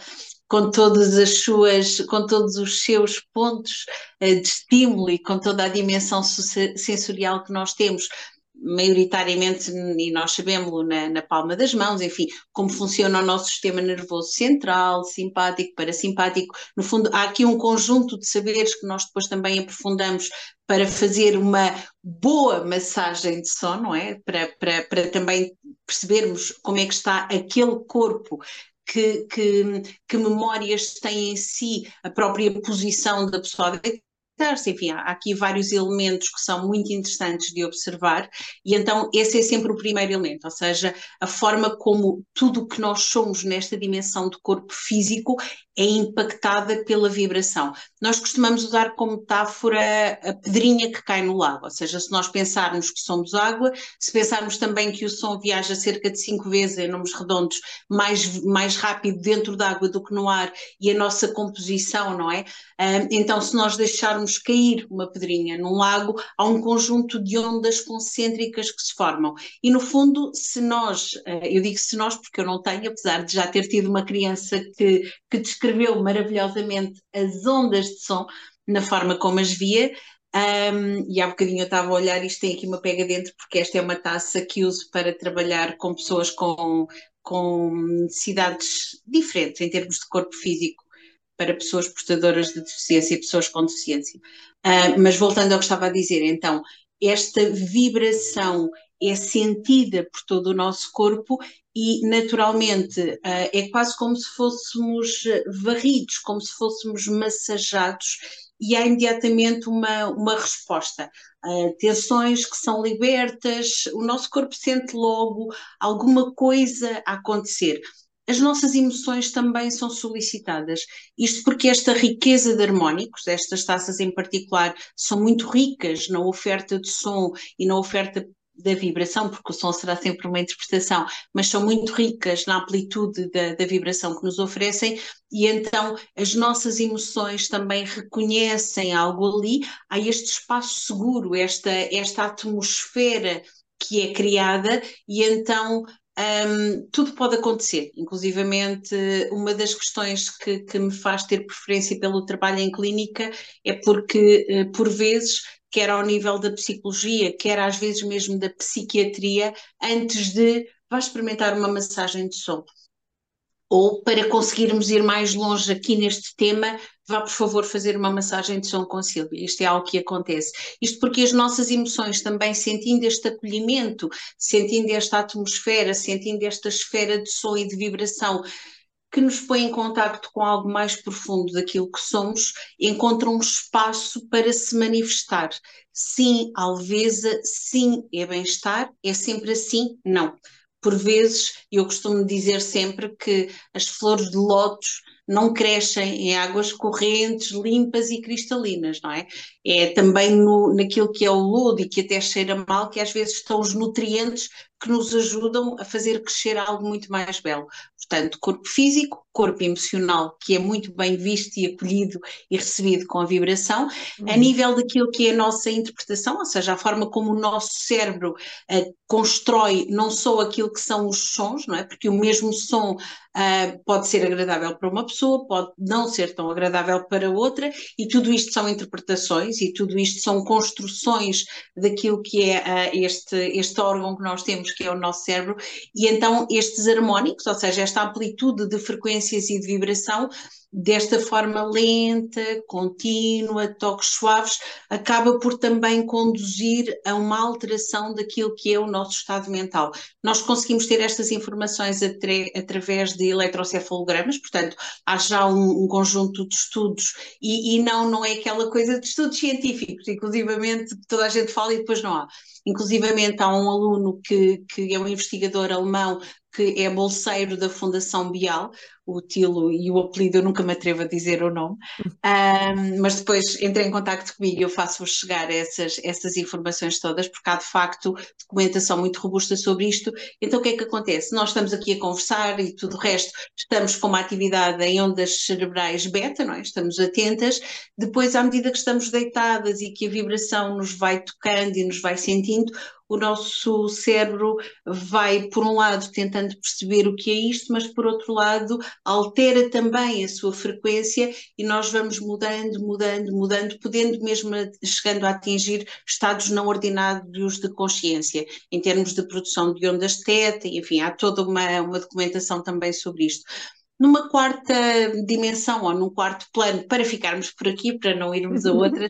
[0.49, 3.85] com todas as suas, com todos os seus pontos
[4.21, 8.09] uh, de estímulo e com toda a dimensão sensorial que nós temos,
[8.61, 13.81] maioritariamente, e nós sabemos na, na, palma das mãos, enfim, como funciona o nosso sistema
[13.81, 16.55] nervoso central, simpático, parasimpático.
[16.77, 20.29] No fundo, há aqui um conjunto de saberes que nós depois também aprofundamos
[20.67, 24.19] para fazer uma boa massagem de som, não é?
[24.23, 25.51] Para, para, para também
[25.85, 28.39] percebermos como é que está aquele corpo
[28.85, 33.79] que, que, que, memórias tem em si a própria posição da pessoa
[34.69, 38.29] enfim, há aqui vários elementos que são muito interessantes de observar,
[38.65, 42.67] e então esse é sempre o primeiro elemento, ou seja, a forma como tudo o
[42.67, 45.35] que nós somos nesta dimensão do corpo físico
[45.77, 47.73] é impactada pela vibração.
[48.01, 52.27] Nós costumamos usar como metáfora a pedrinha que cai no lago, ou seja, se nós
[52.27, 56.77] pensarmos que somos água, se pensarmos também que o som viaja cerca de cinco vezes
[56.77, 60.93] em números redondos mais, mais rápido dentro da água do que no ar e a
[60.93, 62.43] nossa composição, não é?
[63.09, 68.71] Então, se nós deixarmos cair uma pedrinha num lago, há um conjunto de ondas concêntricas
[68.71, 69.33] que se formam.
[69.61, 73.23] E no fundo, se nós, ah, eu digo se nós porque eu não tenho, apesar
[73.23, 78.25] de já ter tido uma criança que, que descreveu maravilhosamente as ondas de som
[78.67, 79.93] na forma como as via.
[80.33, 83.59] Um, e há bocadinho eu estava a olhar, isto tem aqui uma pega dentro, porque
[83.59, 86.87] esta é uma taça que uso para trabalhar com pessoas com,
[87.21, 90.83] com necessidades diferentes em termos de corpo físico,
[91.37, 94.19] para pessoas portadoras de deficiência e pessoas com deficiência.
[94.65, 96.61] Uh, mas voltando ao que estava a dizer, então,
[97.01, 98.69] esta vibração
[99.01, 101.37] é sentida por todo o nosso corpo
[101.75, 105.23] e naturalmente ah, é quase como se fôssemos
[105.63, 108.17] varridos, como se fôssemos massajados
[108.61, 111.09] e há imediatamente uma, uma resposta.
[111.43, 117.81] Uh, tensões que são libertas, o nosso corpo sente logo alguma coisa a acontecer.
[118.27, 120.81] as nossas emoções também são solicitadas.
[121.17, 126.79] Isto porque esta riqueza de harmónicos, estas taças em particular, são muito ricas na oferta
[126.79, 128.25] de som e na oferta
[128.61, 133.29] da vibração, porque o som será sempre uma interpretação, mas são muito ricas na amplitude
[133.31, 134.99] da, da, vibração que nos oferecem,
[135.31, 142.25] e então as nossas emoções também reconhecem algo ali, há este espaço seguro, esta, esta
[142.25, 143.41] atmosfera
[143.79, 145.83] que é criada, e então
[146.19, 148.93] um, tudo pode acontecer, inclusivamente
[149.31, 153.31] uma das questões que, que, me faz ter preferência pelo trabalho em clínica
[153.65, 158.49] é porque, eh, por vezes, quer ao nível da psicologia, quer às vezes mesmo da
[158.49, 162.63] psiquiatria, antes de vá experimentar uma massagem de som.
[163.69, 168.59] Ou para conseguirmos ir mais longe aqui neste tema, vá por favor fazer uma massagem
[168.59, 169.45] de som com Silvia.
[169.45, 170.51] Isto é algo que acontece.
[170.81, 177.23] Isto porque as nossas emoções também sentindo este acolhimento, sentindo esta atmosfera, sentindo esta esfera
[177.23, 178.43] de som e de vibração
[179.11, 184.27] que nos põe em contacto com algo mais profundo daquilo que somos, encontra um espaço
[184.29, 185.49] para se manifestar.
[185.91, 189.99] Sim, alveza, sim, é bem-estar, é sempre assim?
[190.05, 190.35] Não.
[190.81, 196.73] Por vezes, eu costumo dizer sempre que as flores de lótus não crescem em águas
[196.73, 199.27] correntes, limpas e cristalinas, não é?
[199.65, 203.11] É também no, naquilo que é o lodo e que até cheira mal, que às
[203.11, 204.49] vezes estão os nutrientes
[204.81, 207.67] que nos ajudam a fazer crescer algo muito mais belo.
[208.11, 213.19] Portanto, corpo físico, corpo emocional, que é muito bem visto e acolhido e recebido com
[213.19, 213.87] a vibração,
[214.19, 214.29] uhum.
[214.29, 217.71] a nível daquilo que é a nossa interpretação, ou seja, a forma como o nosso
[217.73, 221.83] cérebro uh, constrói não só aquilo que são os sons, não é?
[221.83, 226.49] Porque o mesmo som uh, pode ser agradável para uma pessoa, pode não ser tão
[226.49, 231.43] agradável para outra, e tudo isto são interpretações e tudo isto são construções
[231.75, 235.55] daquilo que é uh, este, este órgão que nós temos, que é o nosso cérebro,
[235.95, 238.77] e então estes harmónicos, ou seja, esta amplitude de
[239.21, 240.29] frequências e de vibração,
[240.73, 244.57] desta forma lenta, contínua, toques suaves,
[244.89, 249.91] acaba por também conduzir a uma alteração daquilo que é o nosso estado mental.
[250.23, 256.55] Nós conseguimos ter estas informações através de eletrocefalogramas, portanto, há já um, um conjunto de
[256.55, 261.51] estudos, e, e, não, não é aquela coisa de estudos científicos, inclusivamente toda a gente
[261.51, 262.27] fala e depois não há.
[262.65, 266.19] Inclusivamente há um aluno que, que é um investigador alemão
[266.53, 268.71] que é bolseiro da Fundação Bial,
[269.05, 271.77] o Tilo e o apelido eu nunca me atrevo a dizer o nome,
[272.25, 277.27] um, mas depois entrei em contato comigo e eu faço-vos chegar essas, essas informações todas,
[277.27, 280.11] porque há de facto documentação muito robusta sobre isto.
[280.41, 281.33] Então o que é que acontece?
[281.33, 285.45] Nós estamos aqui a conversar e tudo o resto, estamos com uma atividade em ondas
[285.45, 286.61] cerebrais beta, não é?
[286.61, 287.59] estamos atentas,
[287.97, 291.99] depois à medida que estamos deitadas e que a vibração nos vai tocando e nos
[292.01, 292.71] vai sentindo,
[293.11, 298.05] o nosso cérebro vai, por um lado, tentando perceber o que é isto, mas por
[298.05, 304.51] outro lado, altera também a sua frequência e nós vamos mudando, mudando, mudando, podendo mesmo
[304.83, 310.69] chegando a atingir estados não ordinários de consciência, em termos de produção de ondas teta,
[310.69, 313.43] enfim, há toda uma, uma documentação também sobre isto.
[313.99, 314.73] Numa quarta
[315.25, 319.09] dimensão ou num quarto plano, para ficarmos por aqui, para não irmos a outras,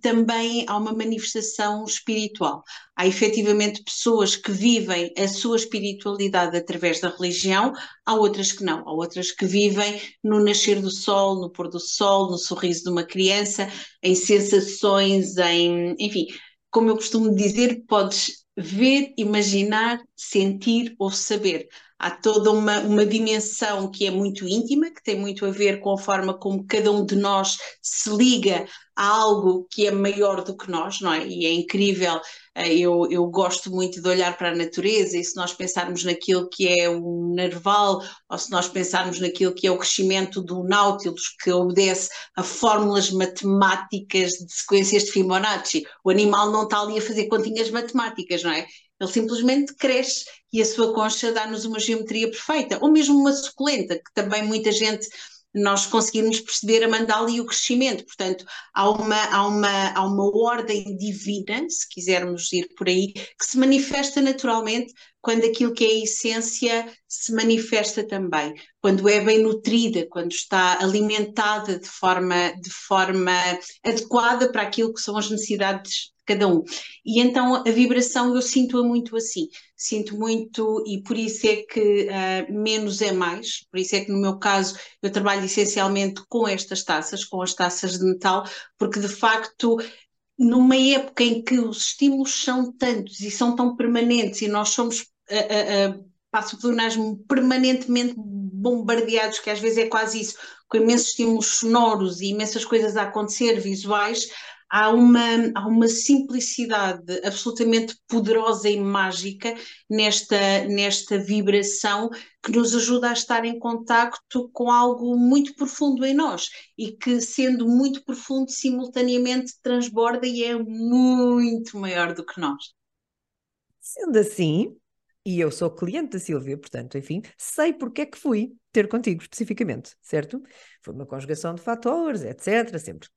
[0.00, 2.62] também há uma manifestação espiritual.
[2.94, 7.72] Há efetivamente pessoas que vivem a sua espiritualidade através da religião,
[8.06, 11.80] há outras que não, há outras que vivem no nascer do sol, no pôr do
[11.80, 13.68] sol, no sorriso de uma criança,
[14.02, 16.26] em sensações, em, enfim,
[16.70, 21.66] como eu costumo dizer, podes ver, imaginar, sentir ou saber
[22.04, 25.90] há toda uma, uma dimensão que é muito íntima, que tem muito a ver com
[25.90, 30.54] a forma como cada um de nós se liga a algo que é maior do
[30.54, 31.26] que nós, não é?
[31.26, 32.20] E é incrível,
[32.54, 36.46] eh, eu, eu gosto muito de olhar para a natureza e se nós pensarmos naquilo
[36.50, 41.34] que é o narval, ou se nós pensarmos naquilo que é o crescimento do Nautilus,
[41.42, 47.02] que obedece a fórmulas matemáticas de sequências de Fibonacci, o animal não está ali a
[47.02, 48.66] fazer continhas matemáticas, não é?
[49.00, 52.78] Ele simplesmente cresce e a sua concha dá-nos uma geometria perfeita.
[52.80, 55.08] Ou mesmo uma suculenta, que também muita gente
[55.52, 58.04] nós conseguimos perceber a mandala e o crescimento.
[58.04, 63.44] Portanto, há uma, há, uma, há uma ordem divina, se quisermos ir por aí, que
[63.44, 69.42] se manifesta naturalmente quando aquilo que é a essência se manifesta também, quando é bem
[69.42, 73.32] nutrida, quando está alimentada de forma, de forma
[73.84, 76.62] adequada para aquilo que são as necessidades cada um.
[77.04, 82.08] E então a vibração eu sinto-a muito assim, sinto muito, e por isso é que
[82.08, 86.48] uh, menos é mais, por isso é que no meu caso eu trabalho essencialmente com
[86.48, 88.44] estas taças, com as taças de metal,
[88.78, 89.76] porque de facto
[90.38, 95.00] numa época em que os estímulos são tantos e são tão permanentes e nós somos
[95.00, 100.36] uh, uh, espaço pleonasmo permanentemente bombardeados, que às vezes é quase isso,
[100.68, 104.28] com imensos estímulos sonoros e imensas coisas a acontecer, visuais,
[104.70, 105.20] há uma,
[105.54, 109.54] há uma simplicidade absolutamente poderosa e mágica
[109.88, 112.10] nesta, nesta vibração
[112.42, 117.20] que nos ajuda a estar em contacto com algo muito profundo em nós e que,
[117.20, 122.74] sendo muito profundo, simultaneamente transborda e é muito maior do que nós.
[123.80, 124.76] Sendo assim,
[125.26, 129.22] e eu sou cliente da Silvia, portanto, enfim, sei porque é que fui ter contigo
[129.22, 130.42] especificamente, certo?
[130.82, 132.78] Foi uma conjugação de fatores, etc.
[132.78, 133.08] Sempre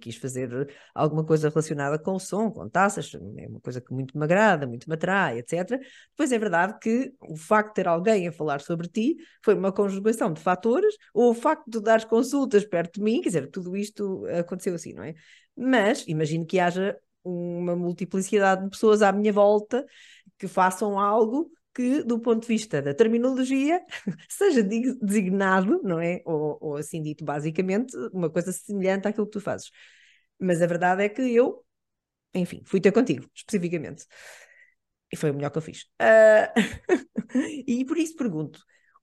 [0.00, 4.16] quis fazer alguma coisa relacionada com o som, com taças, é uma coisa que muito
[4.16, 5.80] me agrada, muito me atrai, etc.
[6.10, 9.72] Depois é verdade que o facto de ter alguém a falar sobre ti foi uma
[9.72, 13.76] conjugação de fatores, ou o facto de dar consultas perto de mim, quer dizer, tudo
[13.76, 15.14] isto aconteceu assim, não é?
[15.56, 19.84] Mas imagino que haja uma multiplicidade de pessoas à minha volta
[20.38, 23.84] que façam algo que, do ponto de vista da terminologia,
[24.30, 26.22] seja designado, não é?
[26.24, 29.70] Ou, ou, assim dito, basicamente, uma coisa semelhante àquilo que tu fazes.
[30.40, 31.62] Mas a verdade é que eu,
[32.34, 34.06] enfim, fui ter contigo, especificamente.
[35.12, 35.82] E foi o melhor que eu fiz.
[36.00, 36.48] Uh...
[37.68, 38.58] e por isso pergunto: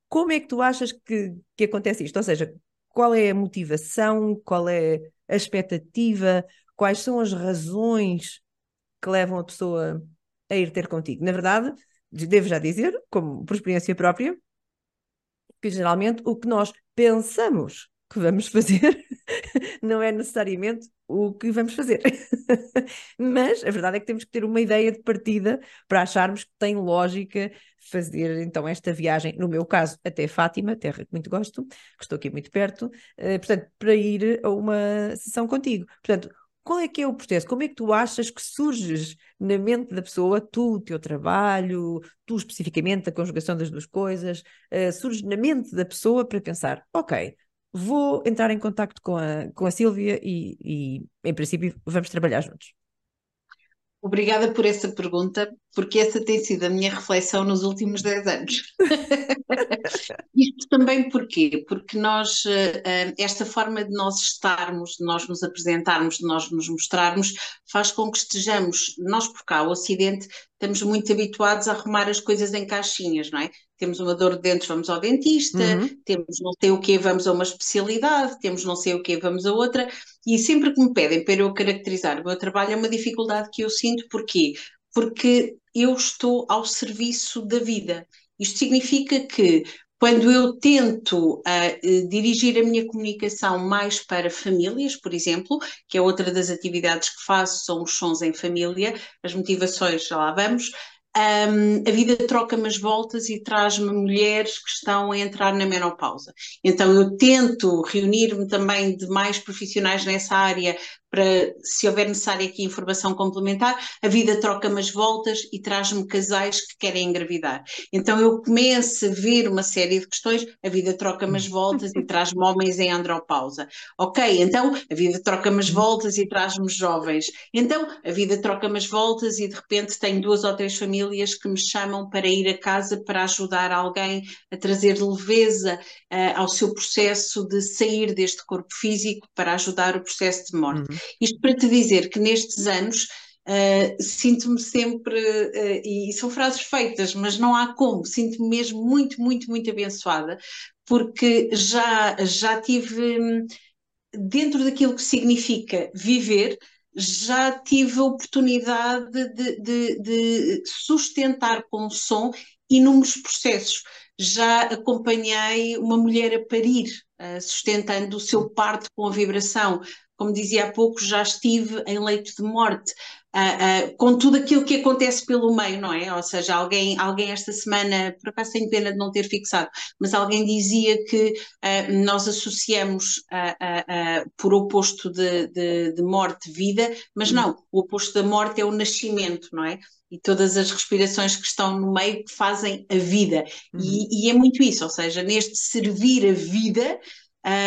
[0.10, 2.18] como é que tu achas que, que acontece isto?
[2.18, 2.56] Ou seja,
[2.90, 6.44] qual é a motivação, qual é a expectativa,
[6.76, 8.42] quais são as razões
[9.00, 10.04] que levam a pessoa
[10.50, 11.24] a ir ter contigo?
[11.24, 11.72] Na verdade,
[12.14, 14.38] devo já dizer, como por experiência própria,
[15.62, 19.04] que geralmente o que nós pensamos que vamos fazer
[19.82, 22.02] não é necessariamente o que vamos fazer.
[23.18, 26.52] Mas a verdade é que temos que ter uma ideia de partida para acharmos que
[26.60, 27.52] tem lógica
[27.92, 32.16] fazer então esta viagem, no meu caso, até Fátima, terra que muito gosto, que estou
[32.16, 35.86] aqui muito perto, uh, portanto, para ir a uma sessão contigo.
[36.04, 36.30] Portanto,
[36.64, 37.48] qual é que é o processo?
[37.48, 42.00] Como é que tu achas que surges na mente da pessoa, tu, o teu trabalho,
[42.26, 46.86] tu especificamente, a conjugação das duas coisas, uh, surge na mente da pessoa para pensar,
[46.94, 47.36] ok,
[47.74, 52.42] vou entrar em contato com a, com a Sílvia e, e, em princípio, vamos trabalhar
[52.42, 52.74] juntos?
[54.02, 58.64] Obrigada por essa pergunta, porque essa tem sido a minha reflexão nos últimos 10 anos.
[60.36, 61.64] Isto também porquê?
[61.68, 66.52] Porque nós, eh, eh, esta forma de nós estarmos, de nós nos apresentarmos, de nós
[66.52, 67.34] nos mostrarmos,
[67.72, 72.20] faz com que estejamos, nós por cá, o Ocidente, estamos muito habituados a arrumar as
[72.20, 73.50] coisas em caixinhas, não é?
[73.78, 75.90] Temos uma dor de dentes, vamos ao dentista, uhum.
[76.06, 79.46] temos não sei o que, vamos a uma especialidade, temos não sei o que, vamos
[79.46, 79.90] a outra,
[80.26, 83.64] e sempre que me pedem para eu caracterizar o meu trabalho é uma dificuldade que
[83.64, 84.54] eu sinto, porquê?
[84.94, 88.08] Porque eu estou ao serviço da vida.
[88.40, 89.64] Isto significa que
[90.00, 95.58] quando eu tento uh, dirigir a minha comunicação mais para famílias, por exemplo,
[95.88, 100.18] que é outra das atividades que faço, são os sons em família, as motivações, já
[100.18, 100.72] lá vamos,
[101.16, 106.34] um, a vida troca-me as voltas e traz-me mulheres que estão a entrar na menopausa.
[106.64, 110.76] Então eu tento reunir-me também de mais profissionais nessa área
[111.14, 116.62] para, se houver necessária aqui informação complementar, a vida troca-me as voltas e traz-me casais
[116.62, 117.64] que querem engravidar.
[117.94, 122.04] Então eu começo a ver uma série de questões, a vida troca-me as voltas e
[122.04, 123.68] traz-me homens em andropausa.
[123.96, 127.28] Ok, então a vida troca-me as voltas e traz-me jovens.
[127.54, 131.48] Então a vida troca-me as voltas e de repente tenho duas ou três famílias que
[131.48, 135.80] me chamam para ir a casa para ajudar alguém a trazer leveza
[136.12, 140.92] uh, ao seu processo de sair deste corpo físico para ajudar o processo de morte.
[140.92, 141.03] Uhum.
[141.20, 143.08] Isto para te dizer que nestes anos
[143.46, 149.22] Uh, sinto-me sempre, uh, e são frases feitas, mas não há como, sinto-me mesmo muito,
[149.22, 150.38] muito, muito abençoada,
[150.86, 153.46] porque já, já tive,
[154.14, 156.58] dentro daquilo que significa viver,
[156.96, 162.32] já tive a oportunidade de, de, de sustentar com som
[162.70, 163.84] inúmeros processos.
[164.18, 166.90] Já acompanhei uma mulher a parir,
[167.20, 169.82] uh, sustentando o seu parto com a vibração
[170.24, 172.94] como dizia há pouco, já estive em leito de morte,
[173.36, 176.16] uh, uh, com tudo aquilo que acontece pelo meio, não é?
[176.16, 180.14] Ou seja, alguém, alguém esta semana, por acaso tenho pena de não ter fixado, mas
[180.14, 183.22] alguém dizia que uh, nós associamos
[184.38, 187.36] por oposto de, de, de morte vida, mas hum.
[187.36, 189.78] não, o oposto da morte é o nascimento, não é?
[190.10, 193.44] e todas as respirações que estão no meio que fazem a vida.
[193.74, 193.82] Uhum.
[193.82, 197.00] E, e, é muito isso, ou seja, neste servir a vida,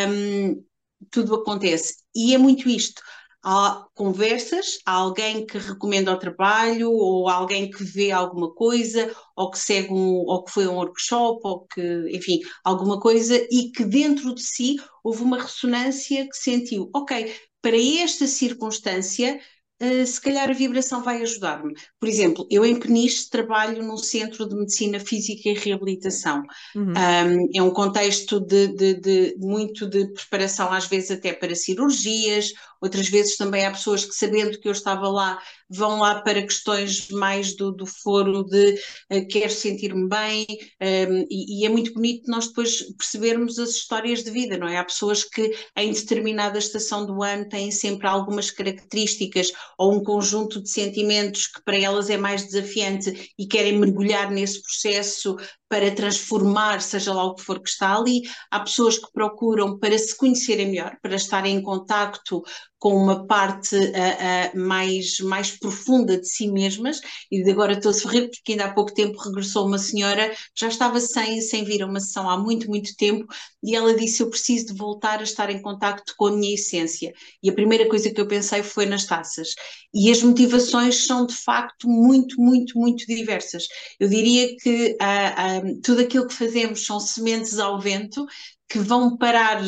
[0.08, 0.64] um,
[1.10, 1.96] tudo acontece.
[2.14, 3.02] E é muito isto.
[3.48, 9.50] Há conversas, há alguém que recomenda o trabalho, ou alguém que vê alguma coisa, ou
[9.50, 13.70] que segue um, ou que foi a um workshop, ou que, enfim, alguma coisa, e
[13.70, 17.32] que dentro de si houve uma ressonância que sentiu, ok,
[17.62, 19.40] para esta circunstância
[19.82, 21.74] Uh, se calhar a vibração vai ajudar-me.
[22.00, 26.42] Por exemplo, eu em Peniche trabalho num centro de medicina física e reabilitação.
[26.74, 26.92] Uhum.
[26.92, 32.52] Um, é um contexto de, de, de, muito de preparação, às vezes até para cirurgias,
[32.80, 35.38] outras vezes também há pessoas que, sabendo que eu estava lá,
[35.68, 38.74] vão lá para questões mais do, do foro de
[39.12, 40.46] uh, quero sentir-me bem,
[40.80, 44.76] um, e, e, é muito bonito nós depois percebermos as histórias de vida, não é?
[44.76, 50.62] Há pessoas que em determinada estação do ano têm sempre algumas características ou um conjunto
[50.62, 55.36] de sentimentos que para elas é mais desafiante e querem mergulhar nesse processo
[55.68, 58.22] para transformar, seja lá o que for que está ali.
[58.50, 62.42] Há pessoas que procuram para se conhecerem melhor, para estarem em contacto
[62.78, 67.00] com uma parte uh, uh, mais, mais profunda de si mesmas,
[67.32, 71.00] e agora estou a sorrir porque ainda há pouco tempo regressou uma senhora, já estava
[71.00, 73.26] sem, sem vir a uma sessão há muito, muito tempo,
[73.64, 77.12] e ela disse, eu preciso de voltar a estar em contacto com a minha essência,
[77.42, 79.54] e a primeira coisa que eu pensei foi nas taças,
[79.94, 83.66] e as motivações são de facto muito, muito, muito diversas.
[83.98, 88.26] Eu diria que uh, tudo aquilo que fazemos são sementes ao vento,
[88.68, 89.62] que vão parar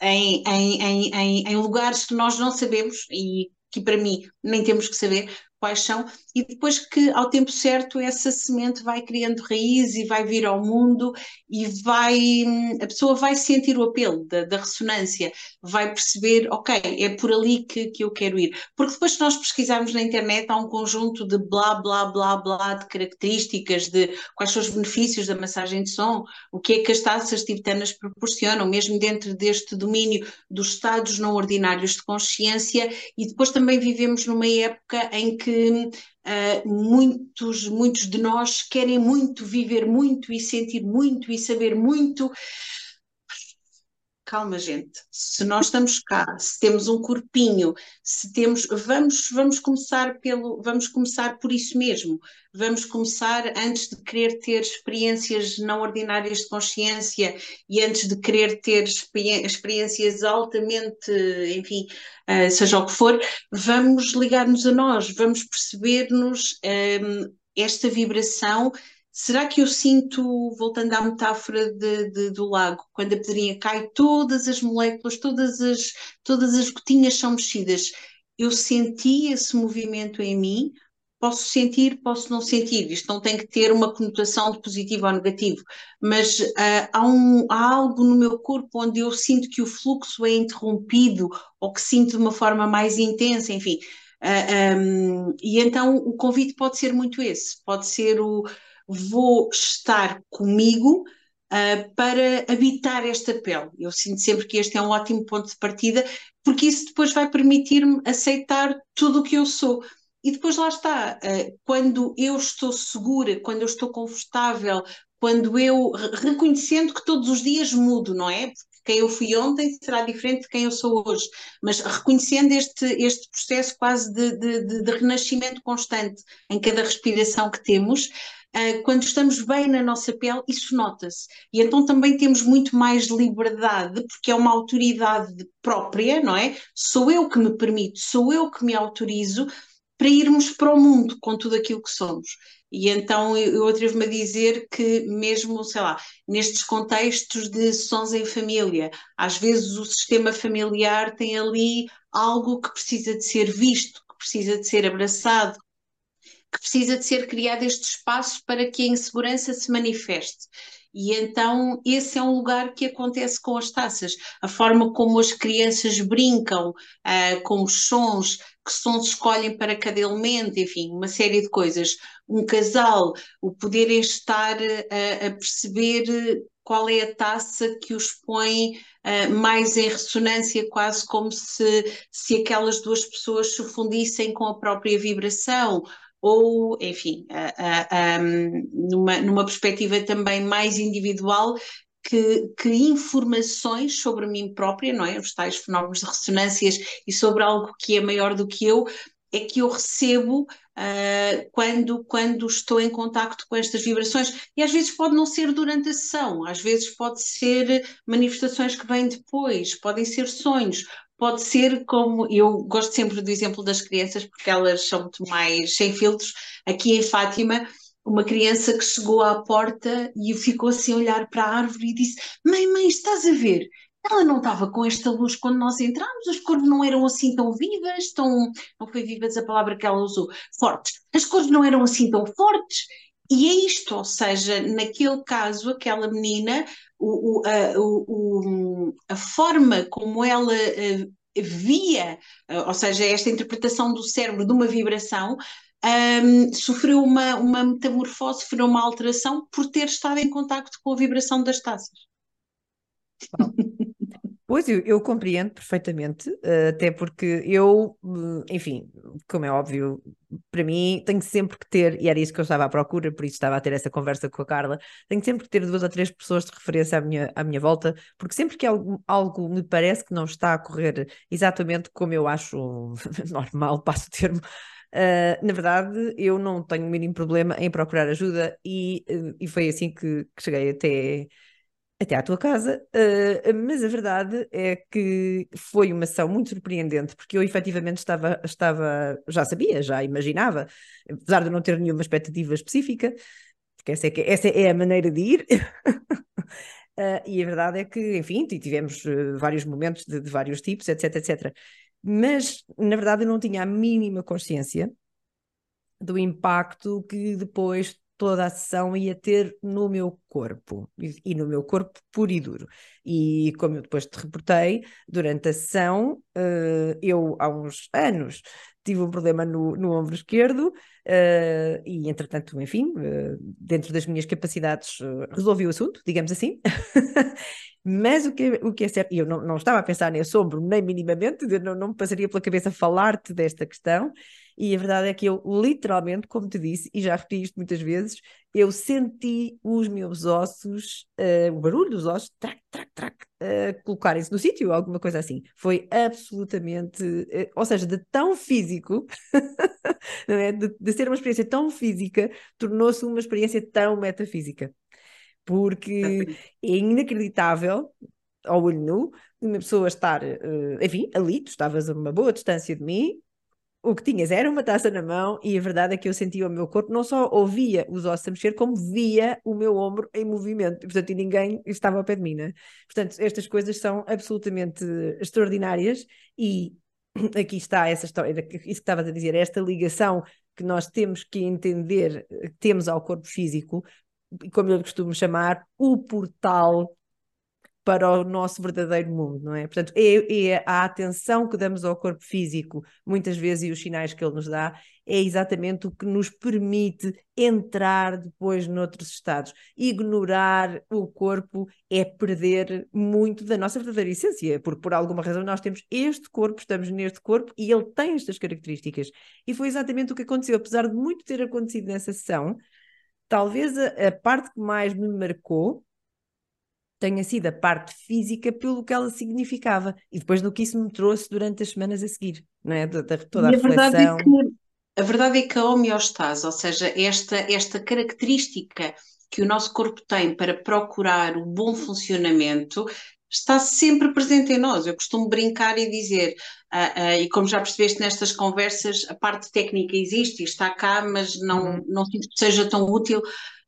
[0.00, 4.88] em, em, em, em, lugares que nós não sabemos e que para mim nem temos
[4.88, 5.30] que saber,
[5.62, 6.04] quais são,
[6.34, 10.60] e depois que ao tempo certo essa semente vai criando raiz e vai vir ao
[10.60, 11.12] mundo
[11.48, 12.18] e vai,
[12.82, 15.30] a pessoa vai sentir o apelo da, da ressonância,
[15.62, 18.58] vai perceber, ok, é por ali que, que eu quero ir.
[18.74, 22.74] Porque depois se nós pesquisarmos na internet há um conjunto de blá, blá, blá, blá,
[22.74, 26.90] de características, de quais são os benefícios da massagem de som, o que é que
[26.90, 33.28] as taças tibetanas proporcionam, mesmo dentro deste domínio dos estados não ordinários de consciência, e
[33.28, 35.90] depois também vivemos numa época em que que
[36.26, 42.30] uh, muitos, muitos de nós querem muito viver muito e sentir muito e saber muito.
[44.32, 44.98] Calma, gente.
[45.10, 50.88] Se nós estamos cá, se temos um corpinho, se temos, vamos, vamos começar pelo, vamos
[50.88, 52.18] começar por isso mesmo.
[52.54, 57.36] Vamos começar antes de querer ter experiências não ordinárias de consciência
[57.68, 61.12] e antes de querer ter experiências altamente,
[61.54, 61.86] enfim,
[62.30, 63.20] uh, seja o que for,
[63.52, 68.72] vamos ligar-nos a nós, vamos perceber-nos um, ehm, esta vibração.
[69.12, 70.22] Será que eu sinto,
[70.56, 75.60] voltando à metáfora de, de, do lago, quando a pedrinha cai, todas as moléculas, todas
[75.60, 75.92] as,
[76.24, 77.92] todas as gotinhas são mexidas?
[78.38, 80.72] Eu senti esse movimento em mim,
[81.20, 82.90] posso sentir, posso não sentir.
[82.90, 85.62] Isto não tem que ter uma conotação de positivo ou negativo,
[86.00, 90.24] mas uh, há, um, há, algo no meu corpo onde eu sinto que o fluxo
[90.24, 91.28] é interrompido
[91.60, 93.76] ou que sinto de uma forma mais intensa, enfim.
[94.22, 98.44] Uh, ah, um, e então o convite pode ser muito esse, pode ser o
[98.86, 101.04] vou estar comigo
[101.52, 103.70] uh, para habitar esta pele.
[103.78, 106.04] Eu sinto sempre que este é um ótimo ponto de partida,
[106.44, 109.82] porque isso depois vai permitir-me aceitar tudo o que eu sou
[110.24, 114.82] e depois lá está, eh, quando eu estou segura, quando eu estou confortável,
[115.20, 118.52] quando eu reconhecendo que todos os dias mudo, não é?
[118.84, 121.28] Quem eu fui ontem será diferente de quem eu sou hoje,
[121.62, 127.62] mas reconhecendo este, este processo quase de, de, de renascimento constante em cada respiração que
[127.62, 128.41] temos, Uh,
[128.84, 131.26] quando estamos bem na nossa pele, isso nota-se.
[131.52, 136.56] E então também temos muito mais liberdade, porque é uma autoridade própria, não é?
[136.74, 139.46] Sou eu que me permito, sou eu que me autorizo
[139.96, 142.36] para irmos para o mundo com tudo aquilo que somos.
[142.70, 148.24] E então eu atrevo-me a dizer que, mesmo, sei lá, nestes contextos de sons em
[148.24, 154.16] família, às vezes o sistema familiar tem ali algo que precisa de ser visto, que
[154.18, 155.58] precisa de ser abraçado,
[156.58, 160.48] precisa de ser criado este espaço para que a insegurança se manifeste.
[160.94, 165.32] E então esse é um lugar que acontece com as taças, a forma como as
[165.32, 171.40] crianças brincam uh, com os sons, que sons escolhem para cada elemento, enfim, uma série
[171.40, 171.96] de coisas.
[172.28, 176.04] Um casal, o poderem estar a, a perceber
[176.62, 182.36] qual é a taça que os põe uh, mais em ressonância, quase como se, se
[182.36, 185.82] aquelas duas pessoas se fundissem com a própria vibração,
[186.22, 187.26] ou, enfim,
[188.72, 191.56] numa, numa perspectiva também mais individual,
[192.04, 195.18] que, que, informações sobre mim própria, não é?
[195.18, 198.84] Os tais fenómenos de ressonâncias e sobre algo que é maior do que eu,
[199.32, 204.32] é que eu recebo uh, quando, quando estou em contacto com estas vibrações.
[204.56, 208.86] E às vezes pode não ser durante a sessão, às vezes pode ser manifestações que
[208.86, 210.84] vêm depois, podem ser sonhos,
[211.22, 215.76] pode ser como eu gosto sempre do exemplo das crianças, porque elas são muito mais
[215.76, 216.34] sem filtros.
[216.66, 217.64] Aqui em Fátima,
[218.04, 221.94] uma criança que chegou à porta e ficou assim a olhar para a árvore e
[221.94, 223.68] disse: Mãe, mãe, estás a ver?
[224.04, 227.52] ela não estava com esta luz quando nós entramos, as cores não eram assim tão
[227.52, 228.50] vivas, tão,
[228.80, 230.26] não foi vivas a palavra que ela usou,
[230.58, 232.78] fortes, as cores não eram assim tão fortes,
[233.30, 236.66] e é isto, ou seja, naquele caso, aquela menina,
[236.98, 242.18] o, o, a, o, a, forma como ela uh, via,
[242.50, 245.36] uh, ou seja, esta interpretação do cérebro de uma vibração,
[245.84, 250.96] um, sofreu uma, uma metamorfose, sofreu uma alteração por ter estado em contacto com a
[250.96, 252.06] vibração das taças.
[254.52, 258.86] Pois, eu, eu, compreendo perfeitamente, uh, até porque eu, hum, enfim,
[259.26, 260.02] como é óbvio,
[260.50, 263.24] para mim tenho sempre que ter, e era isso que eu estava à procura, por
[263.24, 264.78] isso estava a ter essa conversa com a Carla,
[265.08, 267.94] tenho sempre que ter duas ou três pessoas de referência à minha, à minha volta,
[268.18, 272.28] porque sempre que algo, algo me parece que não está a correr exatamente como eu
[272.28, 272.92] acho
[273.32, 274.40] normal, passo o termo,
[274.94, 279.02] Uh, na verdade, eu não tenho o mínimo problema em procurar ajuda e,
[279.40, 281.28] e foi assim que, que cheguei até,
[282.02, 287.14] até à tua casa, uh, mas a verdade é que foi uma ação muito surpreendente,
[287.14, 290.66] porque eu efetivamente estava, estava, já sabia, já imaginava,
[291.10, 293.14] apesar de não ter nenhuma expectativa específica,
[293.76, 295.46] porque essa é, que, essa é a maneira de ir.
[296.98, 300.88] Uh, e a verdade é que, enfim, tivemos uh, vários momentos de, de, vários tipos,
[300.88, 301.52] etc, etc.
[302.02, 304.90] Mas, na verdade, eu não tinha a mínima consciência
[306.00, 310.88] do impacto que depois toda a sessão ia ter no meu corpo
[311.24, 312.68] e, no meu corpo puro e duro.
[313.04, 318.40] E como eu depois te reportei, durante a sessão, uh, eu há uns anos
[318.84, 324.24] tive um problema no, no ombro esquerdo uh, e, entretanto, enfim, uh, dentro das minhas
[324.24, 324.98] capacidades,
[325.32, 326.60] resolvi o assunto, digamos assim.
[327.84, 330.36] Mas o que, o que é certo, e eu não, não estava a pensar nesse
[330.36, 334.12] ombro nem minimamente, não, não me passaria pela cabeça falar-te desta questão,
[334.62, 337.80] e a verdade é que eu, literalmente, como te disse, e já repeti isto muitas
[337.80, 338.20] vezes,
[338.54, 344.30] eu senti os meus ossos, uh, o barulho dos ossos, trac, trac, trac, uh, colocarem-se
[344.30, 345.42] no sítio, alguma coisa assim.
[345.56, 349.04] Foi absolutamente, uh, ou seja, de tão físico,
[350.28, 350.52] não é?
[350.52, 354.72] de, de ser uma experiência tão física, tornou-se uma experiência tão metafísica.
[355.44, 357.90] Porque é inacreditável,
[358.44, 359.10] ao olho nu,
[359.40, 360.22] uma pessoa estar,
[360.80, 363.20] enfim, ali, tu estavas a uma boa distância de mim,
[363.82, 366.46] o que tinhas era uma taça na mão e a verdade é que eu sentia
[366.46, 370.08] o meu corpo, não só ouvia os ossos a mexer, como via o meu ombro
[370.14, 370.84] em movimento.
[370.84, 372.52] E, portanto, e ninguém estava ao pé de mim, né?
[372.86, 374.84] Portanto, estas coisas são absolutamente
[375.20, 376.06] extraordinárias
[376.38, 376.74] e
[377.36, 380.22] aqui está essa história, isso que estavas a dizer, esta ligação
[380.54, 382.26] que nós temos que entender,
[382.60, 383.84] temos ao corpo físico,
[384.52, 386.96] como eu costumo chamar, o portal
[387.84, 389.66] para o nosso verdadeiro mundo, não é?
[389.66, 394.14] Portanto, é, é, a atenção que damos ao corpo físico, muitas vezes, e os sinais
[394.14, 399.52] que ele nos dá, é exatamente o que nos permite entrar depois noutros estados.
[399.76, 405.60] Ignorar o corpo é perder muito da nossa verdadeira essência, porque por alguma razão nós
[405.60, 409.10] temos este corpo, estamos neste corpo e ele tem estas características.
[409.44, 412.56] E foi exatamente o que aconteceu, apesar de muito ter acontecido nessa sessão,
[413.28, 415.84] talvez a, a parte que mais me marcou
[417.02, 420.90] tenha sido a parte física pelo que ela significava e depois do que isso me
[420.90, 422.86] trouxe durante as semanas a seguir, não é?
[422.86, 424.18] Da, da, toda a, a reflexão.
[424.18, 424.30] É que,
[424.96, 428.94] a verdade é que a homeostase, ou seja, esta, esta característica
[429.28, 432.84] que o nosso corpo tem para procurar o bom funcionamento,
[433.28, 434.86] está sempre presente em nós.
[434.86, 436.36] Eu costumo brincar e dizer,
[436.72, 441.02] uh, uh, e como já percebeste nestas conversas, a parte técnica existe e está cá,
[441.02, 441.84] mas não, uhum.
[441.88, 443.22] não sinto que seja tão útil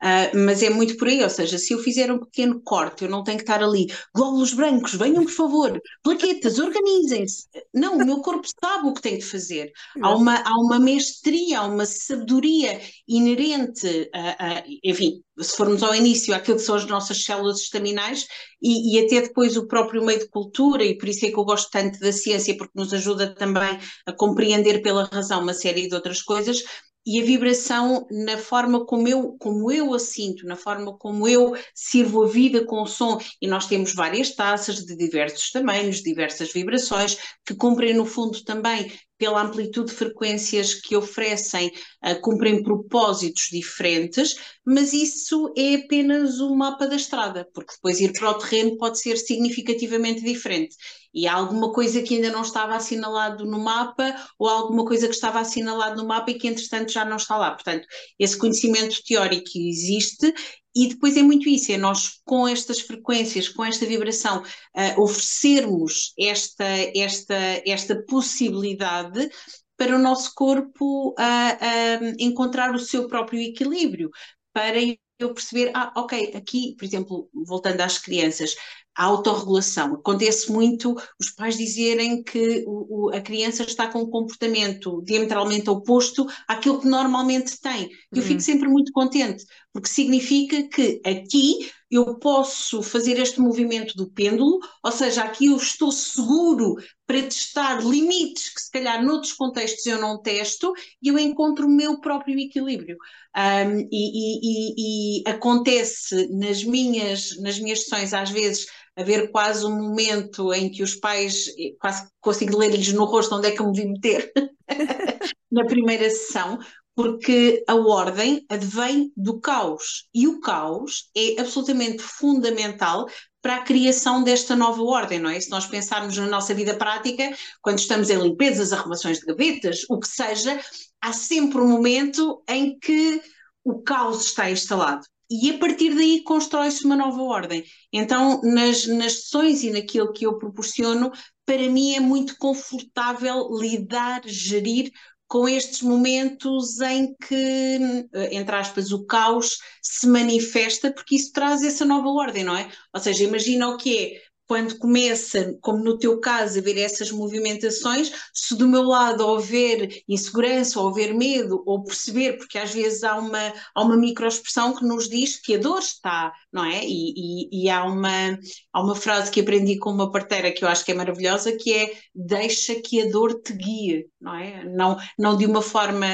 [0.05, 3.11] Uh, mas é muito por aí, ou seja, se eu fizer um pequeno corte, eu
[3.11, 7.49] não tenho que estar ali, glóbulos brancos, venham por favor, plaquetas, organizem-se.
[7.73, 9.73] Não, o meu corpo sabe o que tem de fazer.
[10.03, 15.95] Há uma, há uma mestria, há uma sabedoria inerente, a, a, enfim, se formos ao
[15.95, 18.27] início, àquilo que são as nossas células estaminais
[18.63, 21.45] e, e, até depois o próprio meio de cultura, e por isso é que eu
[21.45, 25.95] gosto tanto da ciência, porque nos ajuda também a compreender pela razão uma série de
[25.95, 26.63] outras coisas,
[27.07, 31.55] e a vibração na forma como eu, como eu a sinto, na forma como eu
[31.75, 33.19] sirvo a vida com o som.
[33.43, 38.91] E nós temos várias taças de diversos tamanhos, diversas vibrações, que cumprem no fundo também
[39.19, 41.71] pela amplitude de frequências que oferecem,
[42.05, 44.35] uh, cumprem propósitos diferentes,
[44.65, 48.99] mas isso é apenas o mapa da estrada, porque depois ir para o terreno pode
[48.99, 50.75] ser significativamente diferente.
[51.13, 55.15] E há alguma coisa que ainda não estava assinalado no mapa, ou alguma coisa que
[55.15, 57.53] estava assinalado no mapa e que entretanto já não está lá.
[57.53, 57.87] Portanto,
[58.19, 60.33] esse conhecimento teórico existe
[60.77, 66.13] e depois é muito isso, é nós com estas frequências, com esta vibração, uh, oferecermos
[66.19, 69.31] esta, esta, esta possibilidade
[69.77, 74.11] para o nosso corpo uh, uh, encontrar o seu próprio equilíbrio,
[74.55, 74.81] para
[75.19, 78.55] eu perceber, ah, ok, aqui, por exemplo, voltando às crianças,
[78.97, 79.95] a autorregulação.
[79.95, 85.69] Acontece muito os pais dizerem que o, o, a criança está com um comportamento diametralmente
[85.69, 87.91] oposto àquilo que normalmente tem.
[88.13, 88.41] Eu fico uhum.
[88.41, 94.91] sempre muito contente, porque significa que aqui eu posso fazer este movimento do pêndulo, ou
[94.91, 96.77] seja, aqui eu estou seguro
[97.07, 100.73] para testar limites que se calhar noutros contextos eu não testo
[101.03, 102.97] e eu encontro o meu próprio equilíbrio.
[103.37, 108.67] Um, e, e, e, acontece nas minhas, nas minhas sessões às vezes
[108.97, 111.47] haver quase um momento em que os pais
[111.81, 114.33] quase consigo ler-lhes no rosto onde é que eu me vim meter
[115.51, 116.59] na primeira sessão,
[116.95, 123.09] porque a ordem advém do caos e o caos é absolutamente fundamental
[123.43, 125.39] para a criação desta nova ordem, não é?
[125.39, 129.99] Se nós pensarmos na nossa vida prática, quando estamos em limpezas, arrumações de gavetas, o
[129.99, 130.59] que seja,
[131.01, 133.21] há sempre um momento em que
[133.63, 135.05] o caos está instalado.
[135.31, 137.65] E a partir daí constrói-se uma nova ordem.
[137.93, 141.11] Então, nas, nas sessões e naquilo que eu proporciono,
[141.45, 144.91] para mim é muito confortável lidar, gerir
[145.35, 151.85] com estes momentos em que, entre aspas, o caos se manifesta, porque isso traz essa
[151.85, 152.71] nova ordem, não é?
[152.95, 157.11] Ou seja, imagina o que é quando começa, como no teu caso, a ver essas
[157.11, 163.03] movimentações, se do meu lado houver insegurança, ou houver medo, ou perceber, porque às vezes
[163.03, 166.85] há uma, há uma microexpressão que nos diz que a dor está, não é?
[166.85, 168.39] E, e, e, há, uma,
[168.73, 171.73] há uma frase que aprendi com uma parteira que eu acho que é maravilhosa, que
[171.73, 174.65] é deixa que a dor te guie, não é?
[174.65, 176.07] Não, não de uma forma,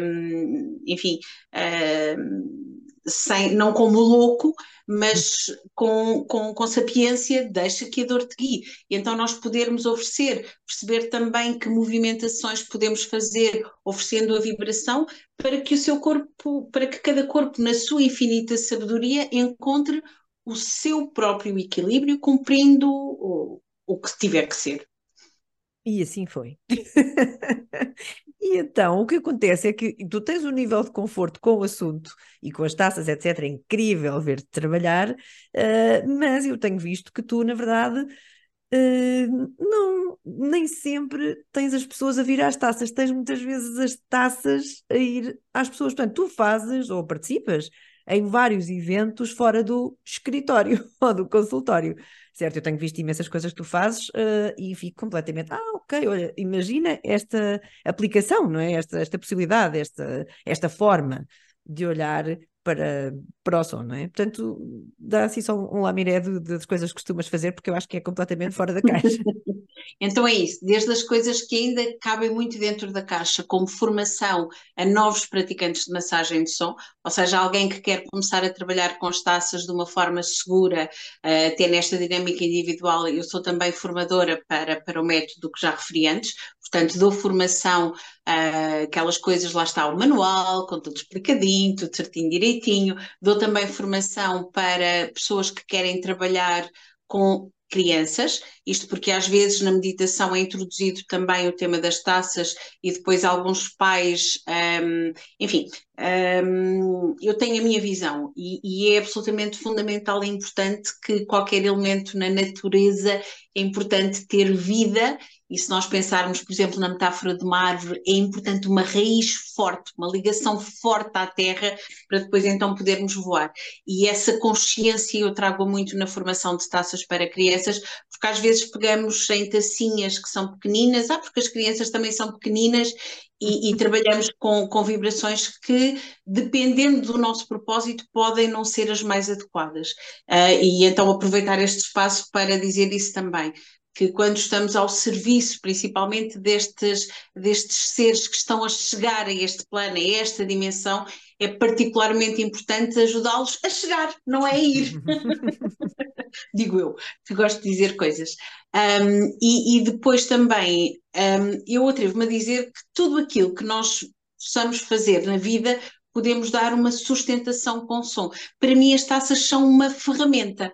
[0.00, 1.18] hum, enfim,
[2.16, 2.70] hum,
[3.06, 4.54] sem, não como louco,
[4.86, 8.62] mas com, com, com sapiência, deixa que a dor te guie.
[8.90, 15.60] E então nós podermos oferecer, perceber também que movimentações podemos fazer, oferecendo a vibração, para
[15.60, 20.02] que o seu corpo, para que cada corpo, na sua infinita sabedoria, encontre
[20.44, 24.88] o seu próprio equilíbrio, cumprindo o, o que tiver que ser.
[25.84, 26.58] E assim foi.
[28.40, 31.62] e então, o que acontece é que tu tens um nível de conforto com o
[31.62, 33.44] assunto e com as taças, etc.
[33.44, 40.18] É incrível ver-te trabalhar, uh, mas eu tenho visto que tu, na verdade, uh, não,
[40.24, 44.96] nem sempre tens as pessoas a vir às taças, tens muitas vezes as taças a
[44.96, 45.94] ir às pessoas.
[45.94, 47.68] Portanto, tu fazes ou participas
[48.08, 51.94] em vários eventos fora do escritório ou do consultório
[52.40, 52.56] certo?
[52.56, 56.32] Eu tenho visto imensas coisas que tu fazes uh, e fico completamente, ah, ok, olha,
[56.36, 58.72] imagina esta aplicação, não é?
[58.72, 61.26] Esta, esta possibilidade, esta, esta forma
[61.66, 62.24] de olhar
[62.62, 63.12] para,
[63.44, 64.08] para o som, não é?
[64.08, 64.58] Portanto,
[64.98, 67.98] dá assim só um lamiré de, das coisas que costumas fazer, porque eu acho que
[67.98, 69.18] é completamente fora da caixa.
[70.00, 74.48] então é isso, desde as coisas que ainda cabem muito dentro da caixa, como formação
[74.76, 76.74] a novos praticantes de massagem de som,
[77.04, 80.90] ou seja, alguém que quer começar a trabalhar com as taças de uma forma segura,
[81.24, 85.70] uh, até nesta dinâmica individual, eu sou também formadora para, para o método que já
[85.70, 87.92] referi antes, portanto dou formação
[88.28, 92.96] uh, aquelas coisas, lá está o manual, com tudo explicadinho, tudo certinho, direitinho.
[93.20, 96.68] Dou também formação para pessoas que querem trabalhar
[97.06, 102.54] com crianças, isto porque às vezes na meditação é introduzido também o tema das taças
[102.82, 104.40] e depois alguns pais,
[104.82, 105.66] um, enfim,
[106.44, 111.64] um, eu tenho a minha visão e, e, é absolutamente fundamental e importante que qualquer
[111.64, 113.12] elemento na natureza
[113.54, 115.18] é importante ter vida
[115.50, 119.32] e se nós pensarmos, por exemplo, na metáfora de uma árvore, é importante uma raiz
[119.56, 121.76] forte, uma ligação forte à terra,
[122.08, 123.52] para depois então podermos voar.
[123.84, 127.80] E essa consciência eu trago muito na formação de taças para crianças,
[128.10, 132.32] porque às vezes pegamos em tacinhas que são pequeninas, ah, porque as crianças também são
[132.32, 132.92] pequeninas,
[133.40, 139.02] e, e, trabalhamos com, com vibrações que, dependendo do nosso propósito, podem não ser as
[139.02, 139.88] mais adequadas.
[140.30, 143.52] Uh, e então aproveitar este espaço para dizer isso também
[143.94, 149.66] que quando estamos ao serviço, principalmente destes, destes seres que estão a chegar a este
[149.66, 151.04] plano, a esta dimensão,
[151.38, 154.92] é particularmente importante ajudá-los a chegar, não é ir.
[156.54, 156.94] Digo eu,
[157.26, 158.36] que gosto de dizer coisas.
[158.74, 164.00] Um, e, e, depois também, um, eu atrevo-me a dizer que tudo aquilo que nós
[164.38, 165.78] possamos fazer na vida
[166.12, 168.30] podemos dar uma sustentação com som.
[168.58, 170.72] Para mim, as taças são uma ferramenta.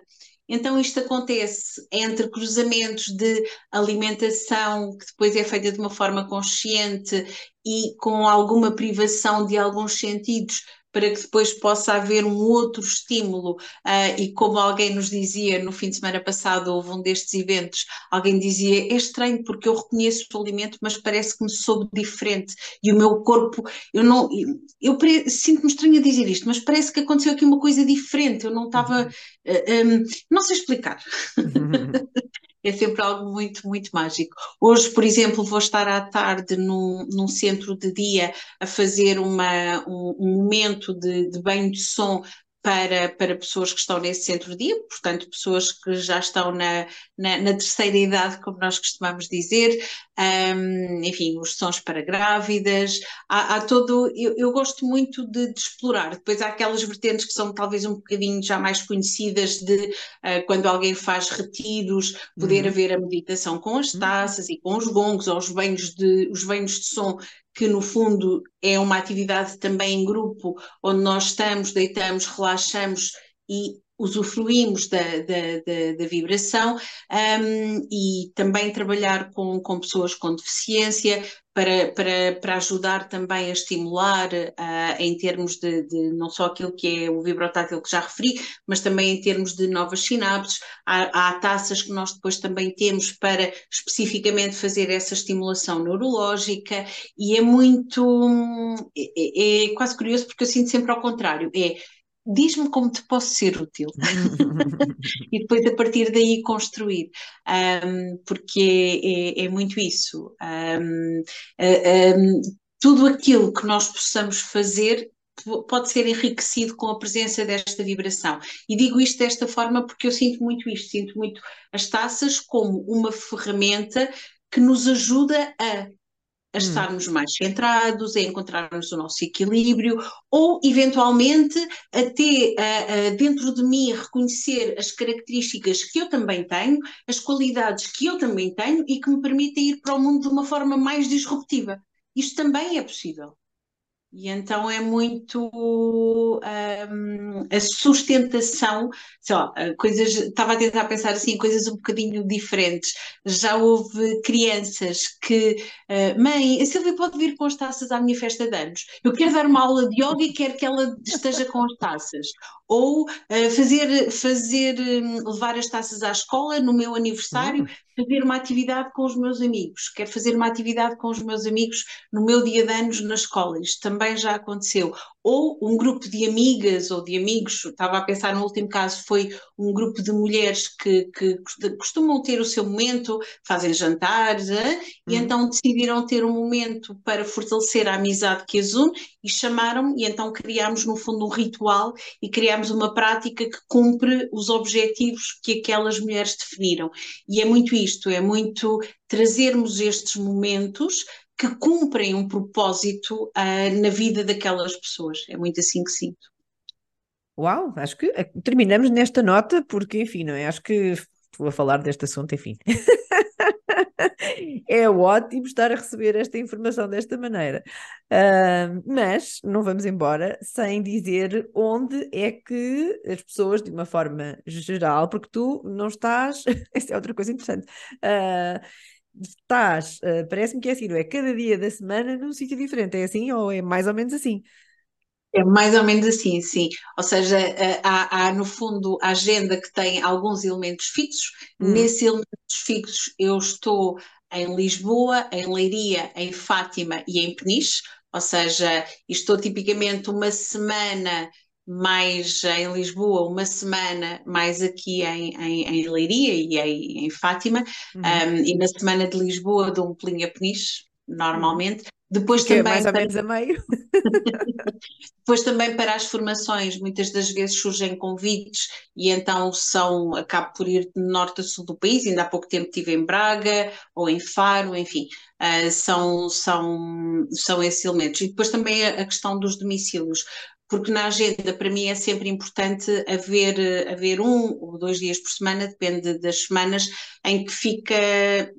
[0.49, 7.25] Então, isto acontece entre cruzamentos de alimentação, que depois é feita de uma forma consciente
[7.65, 10.61] e com alguma privação de alguns sentidos,
[10.97, 13.51] para que depois possa haver um outro estímulo.
[13.85, 17.85] Uh, e como alguém nos dizia no fim de semana passado, houve um destes eventos,
[18.09, 22.55] alguém dizia: é estranho porque eu reconheço o alimento, mas parece que me soube diferente
[22.81, 24.27] e o meu corpo, eu não,
[24.81, 28.45] eu, eu sinto-me estranho a dizer isto, mas parece que aconteceu aqui uma coisa diferente,
[28.45, 29.97] eu não estava, uh, uhum.
[29.97, 30.97] um, não sei explicar.
[32.67, 34.35] é sempre algo muito, muito mágico.
[34.59, 39.85] Hoje, por exemplo, vou estar à tarde num, num centro de dia a fazer uma,
[39.87, 42.21] um, um momento de, de banho de som
[42.61, 46.85] para, para pessoas que estão nesse centro de dia, portanto, pessoas que já estão na,
[47.17, 49.81] na, na terceira idade, como nós costumamos dizer,
[50.19, 52.99] um, enfim, os sons para grávidas,
[53.29, 57.33] há, há todo, eu, eu, gosto muito de, de, explorar, depois há aquelas vertentes que
[57.33, 62.69] são talvez um bocadinho já mais conhecidas de uh, quando alguém faz retiros, poder uhum.
[62.69, 63.99] haver a meditação com as uhum.
[63.99, 64.55] taças uhum.
[64.55, 67.17] e com os gongos, ou os banhos de, os banhos de som
[67.53, 73.13] que no fundo é uma atividade também em grupo, onde nós estamos, deitamos, relaxamos
[73.49, 80.35] e usufruímos da, da, da, da vibração um, e também trabalhar com, com pessoas com
[80.35, 81.23] deficiência
[81.57, 86.71] para, para, para ajudar também a estimular uh, em termos de, de, não só aquilo
[86.71, 90.59] que é o vibrotátil que já referi, mas também em termos de novas sinapses.
[90.85, 96.85] Há, há taças que nós depois também temos para especificamente fazer essa estimulação neurológica
[97.17, 101.75] e é muito, é, é quase curioso porque eu sinto sempre ao contrário, é
[102.33, 103.87] diz-me como te posso ser útil.
[105.31, 107.09] E depois a partir daí construir.
[107.47, 110.35] Um, porque é, é, é, muito isso.
[110.41, 111.23] Um,
[111.59, 112.41] um,
[112.79, 115.09] tudo aquilo que nós possamos fazer
[115.67, 118.39] pode ser enriquecido com a presença desta vibração.
[118.67, 122.79] E digo isto desta forma porque eu sinto muito isto, sinto muito as taças como
[122.87, 124.11] uma ferramenta
[124.51, 125.87] que nos ajuda a
[126.57, 126.69] a hum.
[126.69, 129.97] estarmos mais centrados, a encontrarmos o nosso equilíbrio,
[130.31, 131.59] ou eventualmente
[131.93, 137.87] até uh, uh, dentro de mim reconhecer as características que eu também tenho, as qualidades
[137.87, 140.75] que eu também tenho e que me permitem ir para o mundo de uma forma
[140.75, 141.79] mais disruptiva.
[142.15, 143.37] Isto também é possível.
[144.13, 146.39] E então é muito um,
[147.51, 148.89] a sustentação,
[149.19, 152.93] sei lá, coisas, estava a tentar pensar assim, coisas um bocadinho diferentes.
[153.25, 155.57] Já houve crianças que,
[155.89, 158.85] uh, mãe, a Silvia pode vir com as taças à minha festa de anos.
[159.03, 162.27] Eu quero dar uma aula de yoga e quero que ela esteja com as taças.
[162.67, 168.03] Ou uh, fazer, fazer um, levar as taças à escola no meu aniversário, uhum.
[168.03, 169.89] fazer uma atividade com os meus amigos.
[169.89, 173.59] Quero fazer uma atividade com os meus amigos no meu dia de anos na escola.
[173.61, 174.93] Isto também já aconteceu.
[175.23, 179.29] Ou um grupo de amigas ou de amigos, estava a pensar no último caso, foi
[179.57, 181.37] um grupo de mulheres que, que
[181.77, 184.79] costumam ter o seu momento, fazem jantares, hein?
[185.05, 185.19] e hum.
[185.19, 190.05] então decidiram ter um momento para fortalecer a amizade que as une e chamaram-me, e
[190.05, 195.59] então criámos no fundo um ritual e criámos uma prática que cumpre os objetivos que
[195.59, 196.89] aquelas mulheres definiram.
[197.27, 201.05] E é muito isto, é muito trazermos estes momentos
[201.37, 205.19] que cumprem um propósito uh, na vida daquelas pessoas.
[205.29, 206.27] É muito assim que sinto.
[207.37, 210.47] Uau, acho que eh, terminamos nesta nota, porque, enfim, não é?
[210.47, 210.95] Acho que
[211.31, 212.57] estou a falar deste assunto, enfim.
[214.67, 217.63] é ótimo estar a receber esta informação desta maneira.
[218.11, 224.37] Uh, mas não vamos embora sem dizer onde é que as pessoas, de uma forma
[224.45, 226.43] geral, porque tu não estás.
[226.73, 227.65] Essa é outra coisa interessante.
[228.03, 228.59] Uh,
[229.21, 231.03] estás, uh, parece-me que é assim, não é?
[231.03, 234.43] Cada dia da semana num sítio diferente, é assim ou é mais ou menos assim?
[235.33, 236.69] É mais ou menos assim, sim.
[236.97, 241.31] Ou seja, eh, há, há no fundo a agenda que tem alguns elementos fixos.
[241.59, 241.73] Hum.
[241.73, 243.97] Nesses elementos fixos eu estou
[244.31, 247.81] em Lisboa, em Leiria, em Fátima e em Peniche.
[248.13, 251.29] Ou seja, estou tipicamente uma semana
[251.67, 257.63] mais em Lisboa, uma semana mais aqui em, em, em Leiria e em, em Fátima,
[257.93, 258.01] uhum.
[258.01, 261.83] um, e na semana de Lisboa dou um pulinho a Peniche, normalmente.
[262.09, 262.59] Depois que também.
[262.59, 263.63] É mais ou menos a meio.
[265.19, 270.67] Depois também para as formações, muitas das vezes surgem convites e então são, acabo por
[270.69, 274.09] ir de norte a sul do país, ainda há pouco tempo estive em Braga ou
[274.09, 275.07] em Faro, enfim,
[275.41, 278.21] uh, são, são, são esses elementos.
[278.21, 280.23] E depois também a, a questão dos domicílios
[280.69, 285.29] porque na agenda para mim é sempre importante haver, haver um ou dois dias por
[285.29, 286.87] semana, depende das semanas,
[287.25, 287.95] em que fica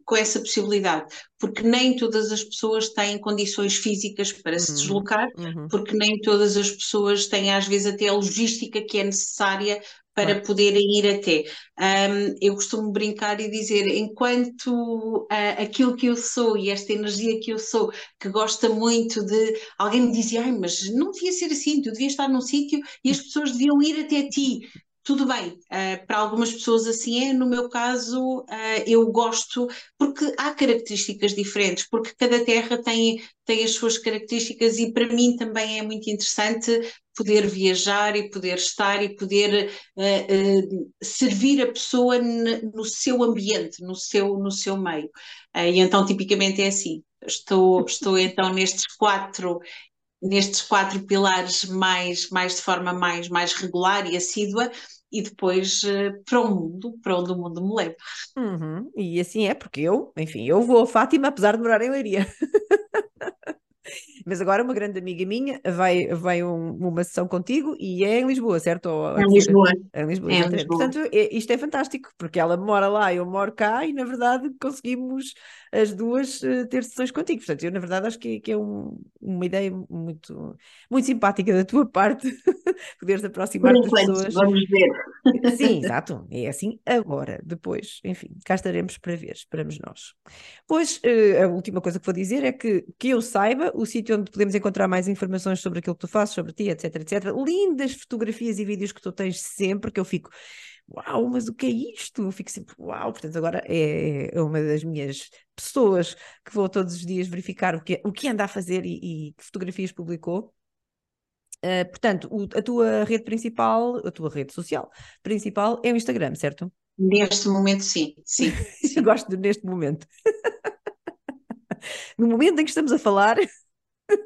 [0.05, 1.07] com essa possibilidade,
[1.39, 4.59] porque nem todas as pessoas têm condições físicas para uhum.
[4.59, 5.69] se deslocar, uhum.
[5.69, 9.81] porque nem todas as pessoas têm às vezes até a logística que é necessária
[10.19, 11.45] para poderem ir até.
[11.79, 14.69] Um, eu costumo brincar e dizer, enquanto
[15.31, 19.55] uh, aquilo que eu sou e esta energia que eu sou, que gosta muito de.
[19.79, 23.13] Alguém me dizia, ai, mas não devia ser assim, tu devias estar num sítio e
[23.13, 24.61] as pessoas deviam ir até ti.
[25.09, 30.35] Tudo bem, uh, para algumas pessoas assim é, no meu caso uh, eu gosto, porque
[30.37, 35.79] há características diferentes, porque cada terra tem, tem as suas características e para mim também
[35.79, 42.85] é muito interessante poder viajar e poder estar e poder uh, servir a pessoa no
[42.85, 45.09] seu ambiente, no seu, no seu meio.
[45.57, 49.59] e então tipicamente é assim, estou, estou então nestes quatro
[50.21, 54.71] nestes quatro pilares mais, mais de forma mais, mais regular e assídua,
[55.11, 57.97] e depois uh, para o mundo, para onde o mundo me leva.
[58.37, 58.91] Uhum.
[58.97, 62.27] E assim é, porque eu, enfim, eu vou a Fátima apesar de morar em Leiria.
[64.27, 68.27] Mas agora uma grande amiga minha vai, vai um, uma sessão contigo e é em
[68.27, 68.87] Lisboa, certo?
[68.87, 69.73] Ou, é em Lisboa.
[69.93, 70.79] É em Lisboa, é em Lisboa.
[70.79, 74.51] Portanto, é, isto é fantástico, porque ela mora lá, eu moro cá e na verdade
[74.61, 75.33] conseguimos
[75.73, 77.39] as duas uh, ter sessões contigo.
[77.41, 80.57] Portanto, eu na verdade acho que, que é um, uma ideia muito,
[80.91, 82.29] muito simpática da tua parte,
[83.01, 84.35] poderes aproximar das pessoas.
[84.35, 85.57] Vamos ver.
[85.57, 86.27] Sim, exato.
[86.31, 90.15] É assim agora, depois, enfim, cá estaremos para ver, esperamos nós.
[90.67, 94.17] Pois, uh, a última coisa que vou dizer é que, que eu saiba, o sítio
[94.17, 97.33] onde podemos encontrar mais informações sobre aquilo que tu fazes, sobre ti, etc, etc.
[97.45, 100.31] Lindas fotografias e vídeos que tu tens sempre, que eu fico,
[100.89, 102.23] uau, mas o que é isto?
[102.23, 106.15] Eu fico sempre, uau, portanto agora é, é uma das minhas pessoas
[106.45, 109.33] que vou todos os dias verificar o que, o que anda a fazer e, e
[109.35, 110.55] que fotografias publicou.
[111.65, 114.91] Uh, portanto, o, a tua rede principal, a tua rede social
[115.23, 116.73] principal é o Instagram, certo?
[116.97, 118.15] Neste momento, sim.
[118.25, 118.51] sim,
[118.85, 119.03] sim.
[119.03, 120.07] Gosto de neste momento.
[122.17, 123.37] no momento em que estamos a falar,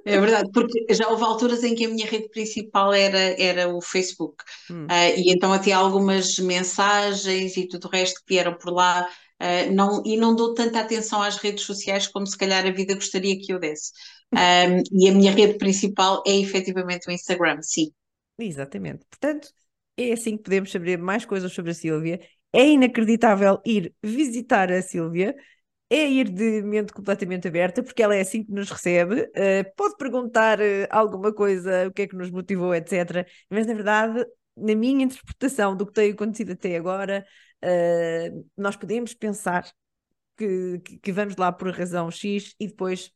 [0.05, 3.81] é verdade, porque já houve alturas em que a minha rede principal era, era o
[3.81, 4.45] Facebook.
[4.71, 4.85] Hum.
[4.85, 9.09] Uh, e então até algumas mensagens e tudo o resto que vieram por lá.
[9.41, 12.95] Uh, não, e não dou tanta atenção às redes sociais como se calhar a vida
[12.95, 13.93] gostaria que eu desse.
[14.33, 17.91] Um, e a minha rede principal é efetivamente o Instagram, sim.
[18.39, 19.05] Exatamente.
[19.11, 19.49] Portanto,
[19.97, 22.21] é assim que podemos saber mais coisas sobre a Sílvia.
[22.53, 25.35] É inacreditável ir visitar a Sílvia
[25.95, 29.23] é ir de mente completamente aberta, porque ela é assim que nos recebe.
[29.23, 33.27] Uh, pode perguntar uh, alguma coisa, o que é que nos motivou, etc.
[33.51, 34.25] Mas, na verdade,
[34.57, 37.27] na minha interpretação do que tem acontecido até agora,
[37.63, 39.71] uh, nós podemos pensar
[40.39, 43.11] que, que, que, vamos lá por razão X e depois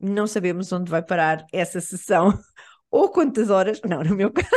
[0.00, 2.32] não sabemos onde vai parar essa sessão
[2.90, 3.78] ou quantas horas.
[3.86, 4.48] Não, no meu caso.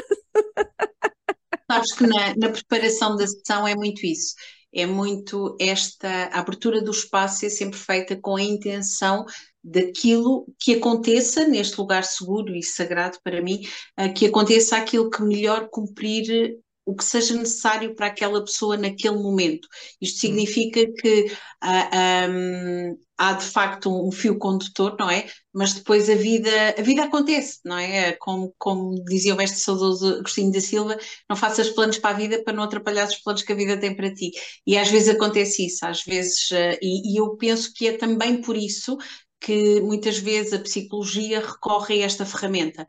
[1.70, 4.34] Sabes que na, na preparação da sessão é muito isso
[4.76, 9.26] é muito esta abertura do espaço é sempre feita com a intenção
[9.64, 13.62] daquilo que aconteça neste lugar seguro e sagrado para mim,
[13.98, 19.18] eh, que aconteça aquilo que melhor cumprir o que seja necessário para aquela pessoa naquele
[19.18, 19.68] momento.
[20.00, 20.20] Isto hum.
[20.20, 25.28] significa que uh, ah, um, há de facto um fio condutor, não é?
[25.54, 28.14] Mas depois a vida, a vida acontece, não é?
[28.14, 30.98] Como, como dizia o mestre saudoso Agostinho da Silva,
[31.30, 33.96] não faças planos para a vida para não atrapalhar os planos que a vida tem
[33.96, 34.32] para ti.
[34.68, 38.42] E às vezes acontece isso, às vezes, uh, e, e eu penso que é também
[38.42, 38.98] por isso
[39.40, 42.88] que muitas vezes a psicologia recorre a esta ferramenta,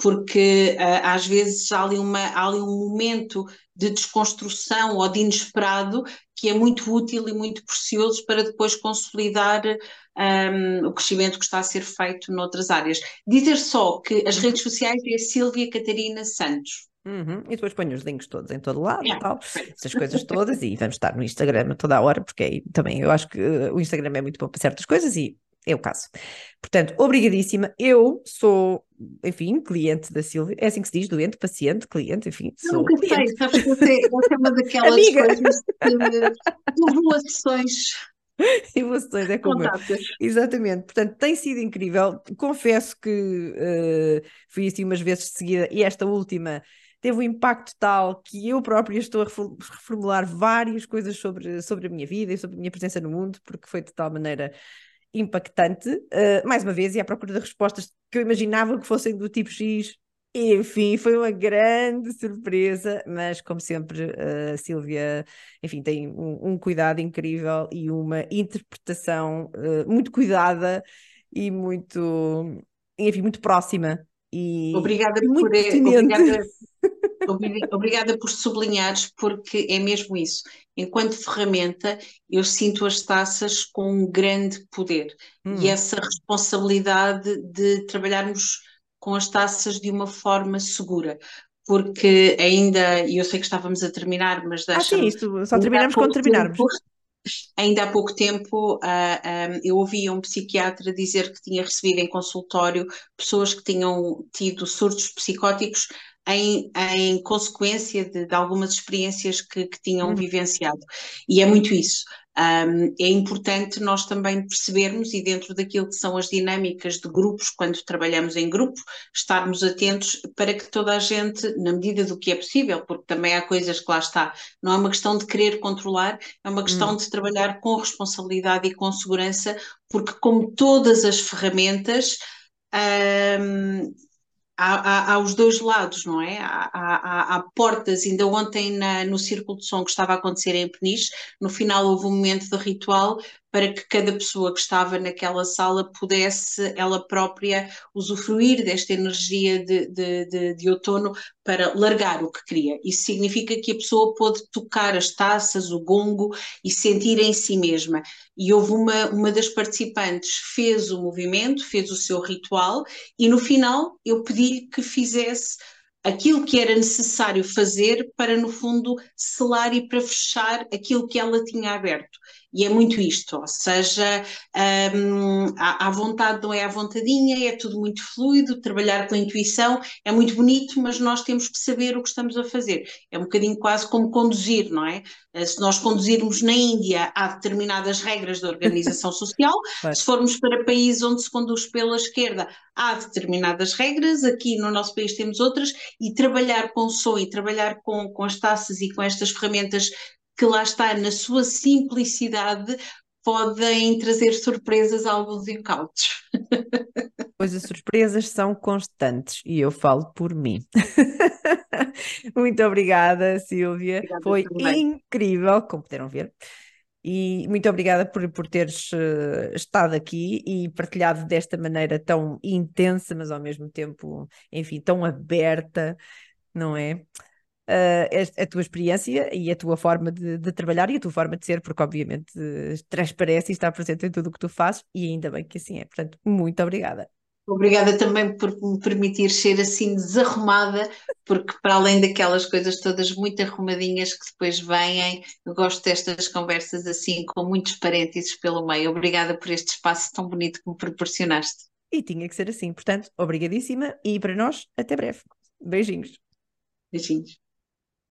[0.00, 3.44] porque uh, às vezes há ali, uma, há ali um momento
[3.74, 6.02] de desconstrução ou de inesperado
[6.36, 9.62] que é muito útil e muito precioso para depois consolidar
[10.18, 13.00] um, o crescimento que está a ser feito noutras áreas.
[13.26, 16.88] Dizer só que as redes sociais é Silvia Catarina Santos.
[17.04, 17.42] Uhum.
[17.46, 19.16] E depois ponho os links todos em todo lado yeah.
[19.16, 22.60] e tal, essas coisas todas, e vamos estar no Instagram toda a hora, porque aí
[22.72, 25.36] também eu acho que o Instagram é muito bom para certas coisas e
[25.66, 26.08] é o caso.
[26.60, 27.72] Portanto, obrigadíssima.
[27.78, 28.84] Eu sou,
[29.24, 30.56] enfim, cliente da Silvia.
[30.58, 32.52] É assim que se diz, doente, paciente, cliente, enfim.
[32.64, 33.14] Eu nunca cliente.
[33.14, 35.26] sei, sabes que você, você é uma daquelas Amiga.
[35.26, 37.72] coisas de evoluções.
[38.74, 39.62] Evoluções, é como.
[40.20, 40.84] Exatamente.
[40.84, 42.20] Portanto, tem sido incrível.
[42.36, 46.62] Confesso que uh, fui assim umas vezes de seguida e esta última
[47.00, 51.90] teve um impacto tal que eu própria estou a reformular várias coisas sobre, sobre a
[51.90, 54.52] minha vida e sobre a minha presença no mundo, porque foi de tal maneira
[55.14, 59.16] impactante, uh, mais uma vez, e à procura de respostas que eu imaginava que fossem
[59.16, 59.96] do tipo X.
[60.34, 65.26] Enfim, foi uma grande surpresa, mas como sempre, a uh, Silvia,
[65.62, 70.82] enfim, tem um, um, cuidado incrível e uma interpretação uh, muito cuidada
[71.30, 72.62] e muito,
[72.98, 74.06] enfim, muito próxima.
[74.32, 76.46] E obrigada, por, obrigada,
[77.72, 80.42] Obrigada por sublinhares, porque é mesmo isso.
[80.76, 81.98] Enquanto ferramenta,
[82.30, 85.14] eu sinto as taças com um grande poder
[85.44, 85.56] hum.
[85.60, 88.60] e essa responsabilidade de trabalharmos
[88.98, 91.18] com as taças de uma forma segura,
[91.66, 95.58] porque ainda, e eu sei que estávamos a terminar, mas deixa Ah, sim, isto só
[95.58, 96.56] terminamos quando terminarmos.
[96.56, 96.68] Tempo,
[97.56, 101.98] ainda há pouco tempo uh, ah, um, eu ouvia um psiquiatra dizer que tinha recebido
[101.98, 105.88] em consultório pessoas que tinham tido surtos psicóticos
[106.28, 110.14] em, em consequência de, de, algumas experiências que, que tinham uhum.
[110.14, 110.80] vivenciado.
[111.28, 112.04] E é muito isso.
[112.38, 117.50] Um, é importante nós também percebermos, e dentro daquilo que são as dinâmicas de grupos,
[117.50, 118.80] quando trabalhamos em grupo,
[119.14, 123.34] estarmos atentos para que toda a gente, na medida do que é possível, porque também
[123.34, 126.92] há coisas que lá está, não é uma questão de querer controlar, é uma questão
[126.92, 126.96] hum.
[126.96, 129.54] de trabalhar com responsabilidade e com segurança,
[129.90, 132.16] porque, como todas as ferramentas,
[133.40, 133.92] um,
[134.62, 136.38] há, há, há, os dois lados, não é?
[136.38, 140.54] Há, há, há portas, ainda ontem na, no Círculo de Som que estava a acontecer
[140.54, 141.10] em Peniche,
[141.40, 143.18] no final houve um momento de ritual
[143.52, 149.86] para que cada pessoa que estava naquela sala pudesse ela própria usufruir desta energia de,
[149.88, 151.12] de, de, de outono
[151.44, 152.80] para largar o que queria.
[152.82, 156.34] Isso significa que a pessoa pôde tocar as taças, o gongo
[156.64, 158.02] e sentir em si mesma.
[158.36, 162.84] E houve uma, uma das participantes fez o movimento, fez o seu ritual
[163.18, 165.58] e no final eu pedi-lhe que fizesse
[166.02, 171.44] aquilo que era necessário fazer para, no fundo, selar e para fechar aquilo que ela
[171.44, 172.18] tinha aberto.
[172.52, 174.24] E é muito isto, ou seja,
[174.94, 179.18] um, a, a vontade não é a vontadinha, é tudo muito fluido, trabalhar com a
[179.18, 182.84] intuição é muito bonito, mas nós temos que saber o que estamos a fazer.
[183.10, 185.02] É um bocadinho quase como conduzir, não é?
[185.32, 189.54] Eh, se nós conduzirmos na Índia, há determinadas regras da organização social,
[189.94, 194.94] se formos para países onde se conduz pela esquerda, há determinadas regras, aqui no nosso
[194.94, 198.92] país temos outras, e trabalhar com o som e trabalhar com, com as taças e
[198.92, 199.90] com estas ferramentas
[200.36, 202.76] que lá está, na sua simplicidade,
[203.24, 206.22] podem trazer surpresas a alguns incautos.
[207.38, 210.64] Pois as surpresas são constantes e eu falo por mim.
[212.36, 213.98] muito obrigada, Silvia.
[213.98, 214.80] Obrigada Foi também.
[214.80, 216.32] incrível, como puderam ver.
[217.02, 223.12] E muito obrigada por, por teres uh, estado aqui e partilhado desta maneira tão intensa,
[223.12, 225.96] mas ao mesmo tempo, enfim, tão aberta,
[226.54, 227.02] não é?
[227.68, 231.36] Uh, a, tua experiência e a tua forma de, de, trabalhar e a tua forma
[231.36, 232.32] de ser, porque obviamente
[232.88, 235.78] transparece e está presente em tudo o que tu fazes e ainda bem que assim
[235.78, 235.84] é.
[235.84, 237.08] Portanto, muito obrigada.
[237.46, 240.88] Obrigada também por me permitir ser assim desarrumada,
[241.24, 246.86] porque para além daquelas coisas todas muito arrumadinhas que depois vêm, eu gosto destas conversas
[246.86, 248.90] assim, com muitos parênteses pelo meio.
[248.90, 251.64] Obrigada por este espaço tão bonito que me proporcionaste.
[251.90, 255.20] E tinha que ser assim, portanto, obrigadíssima e para nós, até breve.
[255.60, 256.18] Beijinhos.
[256.92, 257.41] Beijinhos.